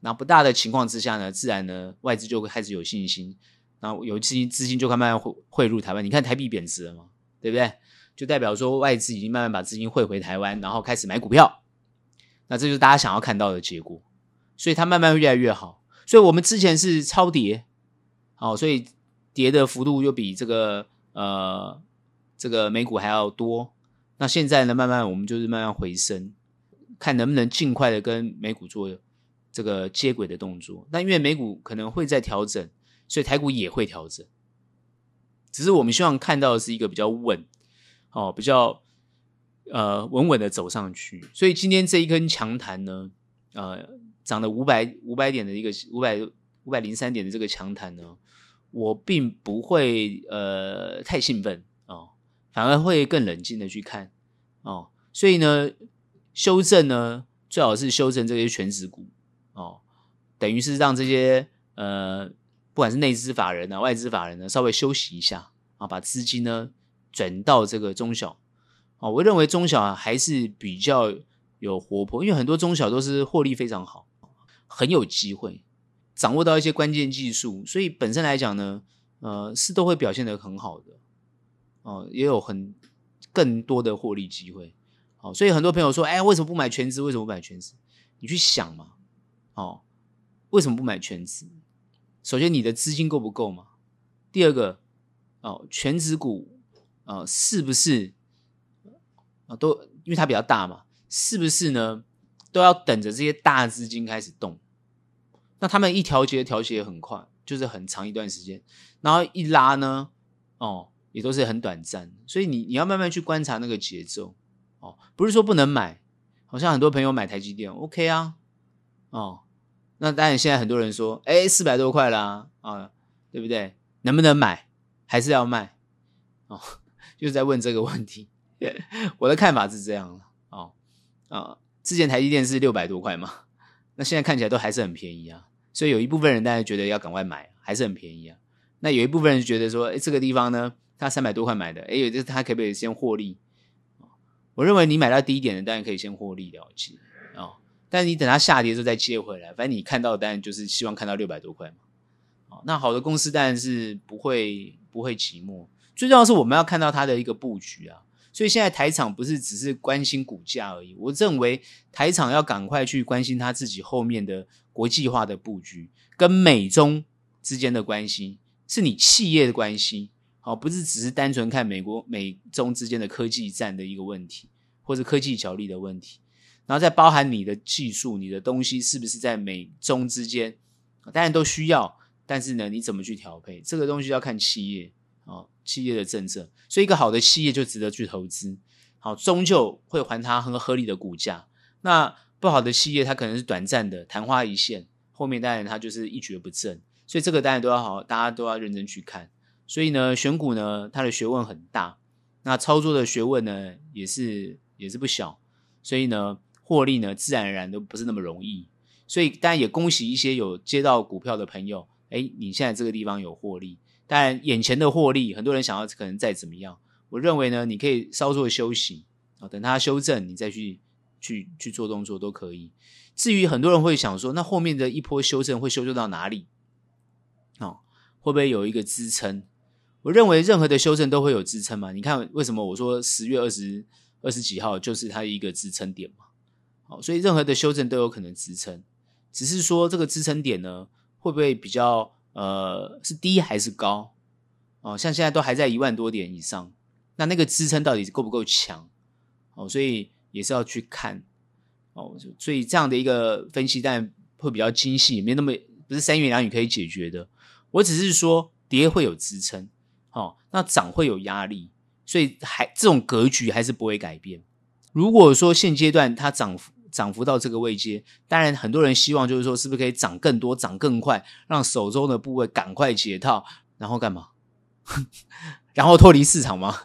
[0.00, 3.34] 那不大的情况之下呢，自然呢外资就会开始有信心，
[3.80, 6.04] 然后有资金资金就慢慢汇汇入台湾。
[6.04, 7.06] 你看台币贬值了嘛，
[7.40, 7.72] 对不对？
[8.16, 11.62] 就代表说外资已经慢慢把资金汇回台湾，然后开始买股票。
[12.48, 14.02] 那这就是大家想要看到的结果，
[14.56, 15.82] 所以它慢慢越来越好。
[16.06, 17.64] 所以我们之前是超跌，
[18.34, 18.86] 好，所以
[19.32, 21.82] 跌的幅度又比这个呃。
[22.38, 23.72] 这个美股还要多，
[24.16, 26.32] 那现在呢，慢慢我们就是慢慢回升，
[26.98, 28.98] 看能不能尽快的跟美股做
[29.52, 30.84] 这个接轨的动作。
[30.90, 32.68] 那因为美股可能会在调整，
[33.06, 34.26] 所以台股也会调整。
[35.52, 37.44] 只是我们希望看到的是一个比较稳，
[38.12, 38.82] 哦，比较
[39.70, 41.22] 呃稳稳的走上去。
[41.34, 43.10] 所以今天这一根强弹呢，
[43.54, 43.88] 呃，
[44.24, 46.18] 涨了五百五百点的一个五百
[46.64, 48.16] 五百零三点的这个强弹呢，
[48.70, 52.10] 我并不会呃太兴奋哦。
[52.52, 54.12] 反而会更冷静的去看
[54.60, 55.70] 哦，所以呢，
[56.34, 59.08] 修正呢，最好是修正这些权值股
[59.54, 59.80] 哦，
[60.38, 62.28] 等于是让这些呃，
[62.74, 66.70] 不管是内资法人啊、外资法人呢，稍微休息一下啊，把资金呢
[67.12, 68.38] 转到这个中小
[68.98, 71.14] 哦，我认为中小还是比较
[71.58, 74.08] 有活泼，因为很多中小都是获利非常好，
[74.66, 75.62] 很有机会
[76.14, 78.82] 掌握到一些关键技术，所以本身来讲呢，
[79.20, 80.98] 呃，是都会表现得很好的。
[81.82, 82.72] 哦，也有很
[83.32, 84.72] 更多的获利机会，
[85.20, 87.02] 哦，所以很多朋友说，哎，为什么不买全值？
[87.02, 87.72] 为什么不买全值？
[88.20, 88.92] 你去想嘛，
[89.54, 89.80] 哦，
[90.50, 91.46] 为什么不买全值？
[92.22, 93.66] 首先，你的资金够不够嘛？
[94.30, 94.78] 第二个，
[95.40, 96.61] 哦，全值股，
[97.04, 98.12] 啊，是不是
[99.46, 99.56] 啊？
[99.56, 102.04] 都因为它比较大嘛，是不是呢？
[102.50, 104.58] 都要等着这些大资金开始动，
[105.60, 108.62] 那他们一调节调节很快，就是很长一段时间，
[109.00, 110.10] 然后一拉呢，
[110.58, 110.88] 哦。
[111.12, 114.34] 也都是很短暂，所以你你要慢慢去观察那个节奏
[114.80, 116.00] 哦，不是说不能买
[116.46, 118.36] 好像很多朋友买台积电，OK 啊，
[119.10, 119.40] 哦，
[119.98, 122.92] 那当然现在很多人说，哎，四百多块啦，啊，
[123.30, 123.76] 对不对？
[124.00, 124.70] 能不能买？
[125.04, 125.76] 还是要卖？
[126.46, 126.58] 哦，
[127.22, 128.26] 就是在问这个问题。
[129.18, 130.20] 我的看法是这样
[130.50, 130.72] 哦，
[131.28, 133.32] 啊，之前台积电是六百多块嘛，
[133.94, 138.38] 那现在看起来都还是很便宜啊，所以有一部分人大家觉得要赶快买，还是很便宜啊。
[138.80, 143.38] 那有一部分人觉得说，哎，这个地方呢，他三百多块买的，哎，有这他可不可以先获利？
[144.54, 146.94] 我认为你买到低一点的，当然可以先获利了结
[147.36, 147.56] 哦。
[147.88, 151.76] 但是你等它下跌之后再接回来，反正你看到的当然就是希望看到六百多块嘛。
[152.48, 155.66] 哦，那好的公司当然是不会不会寂寞。
[156.02, 158.02] 最重要是我们要看到它的一个布局啊。
[158.32, 167.04] 所以现在台厂不是只是关心股价而已，我认为台厂要赶快去关心它自己后面的国际化的布局，跟美中
[167.40, 170.10] 之间的关系，是你企业的关系。
[170.40, 174.48] 好，不是只是单纯看美国美中之间的科技战的一个问题，
[174.82, 176.18] 或者科技角力的问题，
[176.66, 180.56] 然后再包含你的技术、你的东西是不是在美中之间，
[181.12, 181.96] 当然都需要，
[182.26, 184.90] 但是呢，你怎么去调配，这个东西要看企业
[185.24, 186.50] 啊，企业的政策。
[186.68, 188.58] 所以一个好的企业就值得去投资，
[188.98, 191.46] 好，终究会还它很合理的股价。
[191.82, 196.80] 那不好的企业，它可能是短暂的昙花一现，后面当然它就是一蹶不振。
[197.06, 199.30] 所以这个当然都要好，大家都要认真去看。
[199.66, 201.98] 所以呢，选股呢，它的学问很大，
[202.42, 205.38] 那操作的学问呢，也是也是不小。
[205.82, 208.68] 所以呢，获利呢，自然而然都不是那么容易。
[209.06, 213.78] 所以当然也恭喜一些有接到股票的朋友，哎，你现在这个地方有获利。
[214.14, 219.06] 但眼前的获利，很多人想要可能再怎么样，我认为呢，你可以稍作休息
[219.38, 220.80] 啊，等它修正，你再去
[221.18, 222.70] 去去做动作都可以。
[223.16, 226.44] 至于很多人会想说，那后面的一波修正会修正到哪里？
[227.58, 227.78] 哦，
[228.20, 229.44] 会不会有一个支撑？
[230.02, 231.92] 我认为任何的修正都会有支撑嘛？
[231.92, 233.86] 你看为什么我说十月二十
[234.20, 236.26] 二十几号就是它一个支撑点嘛？
[236.82, 238.84] 好，所以任何的修正都有可能支撑，
[239.32, 240.88] 只是说这个支撑点呢，
[241.18, 244.14] 会不会比较呃是低还是高？
[244.80, 246.72] 哦，像现在都还在一万多点以上，
[247.16, 248.88] 那那个支撑到底够不够强？
[249.54, 251.22] 哦，所以也是要去看
[251.92, 255.52] 哦，所以这样的一个分析当然会比较精细，没那么
[255.86, 257.28] 不是三言两语可以解决的。
[257.70, 259.68] 我只是说跌会有支撑。
[260.10, 261.70] 哦，那涨会有压力，
[262.04, 264.42] 所以还这种格局还是不会改变。
[264.92, 273.44] 如果说现阶段它涨幅涨幅到这个位阶，当然很多人希望就是说，是不是可以涨更多、涨更快，让手中的部位赶快解套，
[273.78, 274.28] 然后干嘛？
[275.74, 276.82] 然后脱离市场吗？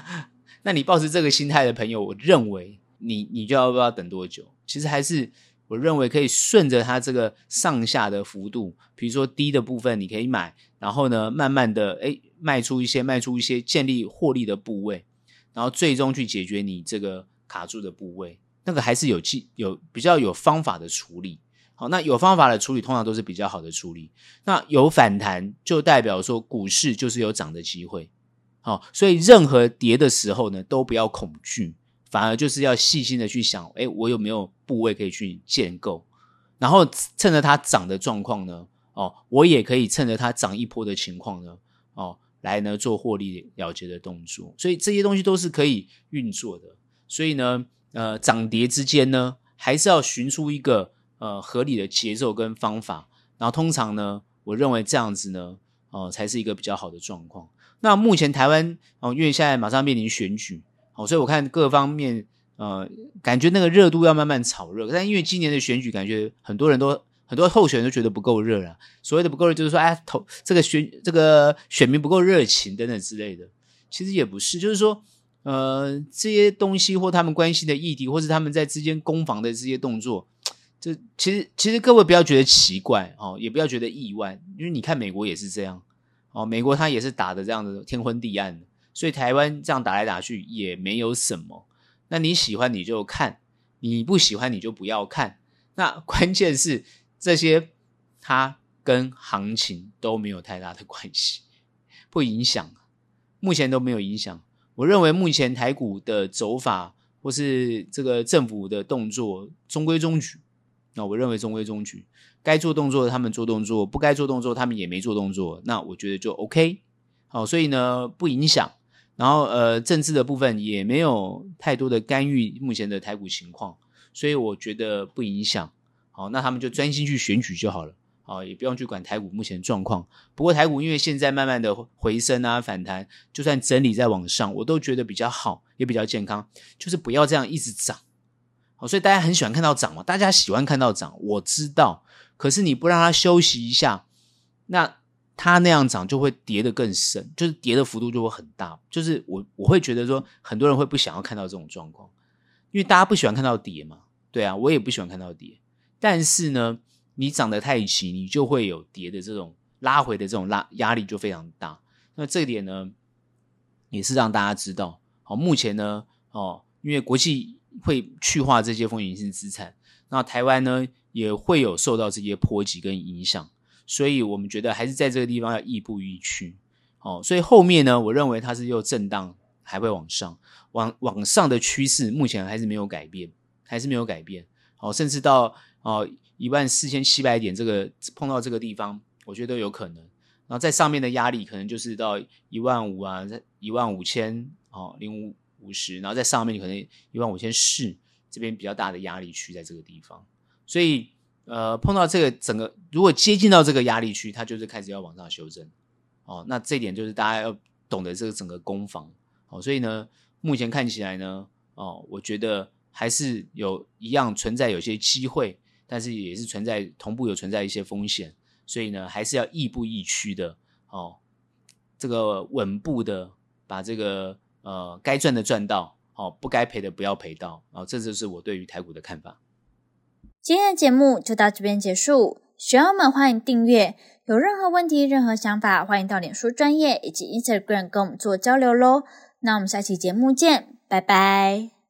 [0.64, 4.44] 那你抱持这个心态的朋友，我认为你你就要不要等多久？
[4.66, 5.32] 其实还是。
[5.68, 15.06] 我认为可以顺着它这个上下的幅度，比如说低的部分你可以买，然后呢，慢慢的诶卖出一些，卖出一些，建立获利的部位，
[15.54, 21.38] 然后最终去解决你这个卡住的部位，那个还是有技有比较有方法的处理。
[21.74, 24.10] 好，那有方法的处理通常都是比较好的处理。
[24.44, 28.08] 那有反弹就代表说股市就是有涨的机会。
[28.60, 31.74] 好，所以任何跌的时候呢，都不要恐惧。
[32.10, 36.06] 反而就是要细心的去想，诶，我有没有部位可以去建构，
[36.58, 41.58] 然后趁着它涨的状况呢，哦，我也可以趁着它涨一波的情况呢，
[41.94, 44.54] 哦，来呢做获利了结的动作。
[44.56, 46.76] 所以这些东西都是可以运作的。
[47.08, 53.08] 所以呢，呃，涨跌之间呢，还是要寻出一个呃合理的节奏跟方法。
[53.38, 55.56] 然后通常呢，我认为这样子呢，
[55.90, 57.48] 哦，才是一个比较好的状况。
[57.80, 60.62] 那目前台湾哦，因为现在马上面临选举。
[60.96, 62.24] 哦，所以我看各方面，
[62.54, 62.88] 呃，
[63.20, 64.88] 感觉那个热度要慢慢炒热。
[64.92, 68.76] 但因为今年的选举，感觉很多人都很多候选人都觉得不够热了。
[69.02, 73.48] 所谓的不够热，就是说，哎，投这个选这个选民不够热情等等之类的。
[73.90, 75.02] 其实也不是，就是说，
[75.44, 80.28] 呃，这些东西或他们关心的议题，或是他们在之间攻防的这些动作，
[80.80, 85.82] 这其实其实各位不要觉得奇怪哦，也不要觉得意外，因为你看美国也是这样
[86.32, 88.66] 哦，美国他也是打的这样的天昏地暗的。
[88.94, 91.66] 所以台湾这样打来打去也没有什么，
[92.08, 93.40] 那你喜欢你就看，
[93.80, 95.40] 你不喜欢你就不要看。
[95.74, 96.84] 那 关键是
[97.18, 97.70] 这些
[98.20, 101.40] 它跟行情都没有太大的关系，
[102.08, 102.70] 不影响，
[103.40, 104.40] 目前都没有影响。
[104.76, 110.40] 我认为目前台股的走法或是这个政府的动作中规中矩，
[110.94, 112.04] 那我认为中规中矩，
[112.42, 116.80] 该做动作他们做动作，不该做动作他们也没做动作，那我觉得就 OK。
[117.28, 118.72] 好，所以呢不影响。
[119.16, 123.76] 然后，呃，政治的部分也没有太多的干预目前的台股情况，
[124.12, 125.70] 所以我觉得不影响。
[126.10, 127.94] 好，那他们就专心去选举就好了。
[128.26, 130.06] 好，也不用去管台股目前状况。
[130.34, 136.48] 不过台股因为现在慢慢的回升啊，反弹，就算整理再往上，我都觉得比较好，也比较健康。
[136.78, 137.98] 就是不要这样一直涨，
[138.78, 142.02] 哦，所以大家很喜欢看到涨嘛，大家喜欢看到涨，我知道。
[142.38, 144.06] 可是你不让它休息一下，
[144.66, 144.96] 那
[145.36, 148.80] 它那样涨就会跌得更深，就是跌的幅度就会很大。
[148.88, 152.08] 就是我我会觉得说，很多人会不想要看到这种状况，
[152.72, 153.98] 因为大家不喜欢看到跌嘛。
[154.30, 155.58] 对啊，我也不喜欢看到跌。
[156.00, 156.78] 但是呢，
[157.14, 161.80] 你涨得太急，你就会有跌的这种拉回的这种拉压力就非常大。
[162.16, 162.90] 那这点呢，
[163.90, 165.00] 也是让大家知道。
[165.22, 169.74] 好，目前呢，哦，因为国际会去化这些风险性资产，
[170.08, 173.50] 那台湾呢也会有受到这些波及跟影响，
[173.86, 176.56] 所以我们觉得还是在这个地方要亦步亦趋。
[177.00, 180.38] 哦，所以后面呢，我认为它是又震荡，还会往上，
[180.72, 183.30] 往往上的趋势目前还是没有改变，
[183.62, 184.46] 还是没有改变。
[184.78, 189.96] 哦，甚至到哦一万四千七百点这个碰到这个地方，我觉得都有可能。
[190.46, 194.50] 然后在上面的压力可能就是到一万五啊，在一万五千。
[194.76, 196.76] 哦，零五五十，然后在上面可能
[197.12, 197.94] 一万五千四，
[198.28, 200.26] 这边比较大的压力区在这个地方，
[200.66, 201.10] 所以
[201.44, 205.70] 呃碰到这个整个如果接近到这个压力区，它就是开始要往上修正。
[206.24, 207.56] 哦，那这一点就是大家要
[207.88, 209.08] 懂得这个整个攻防。
[209.48, 210.08] 哦，所以呢，
[210.40, 215.56] 目前看起来呢，哦，我觉得还是有一样存在有些机会，
[215.86, 218.34] 但是也是存在同步有存在一些风险，
[218.66, 220.56] 所以呢，还是要亦步亦趋的。
[220.88, 221.16] 哦，
[221.98, 223.32] 这个稳步的
[223.66, 224.38] 把这个。
[224.64, 229.38] 呃，该赚的赚到，好、哦，不该赔的不要赔到，啊、哦，这就是我对于台股的看法。
[230.40, 239.02] 今天的节目就到这边结束，学友们欢迎订阅，有任何问题、任何想法，欢迎到脸书专业以及 Instagram 跟我们做交流喽。
[239.40, 241.83] 那我们下期节目见，拜拜。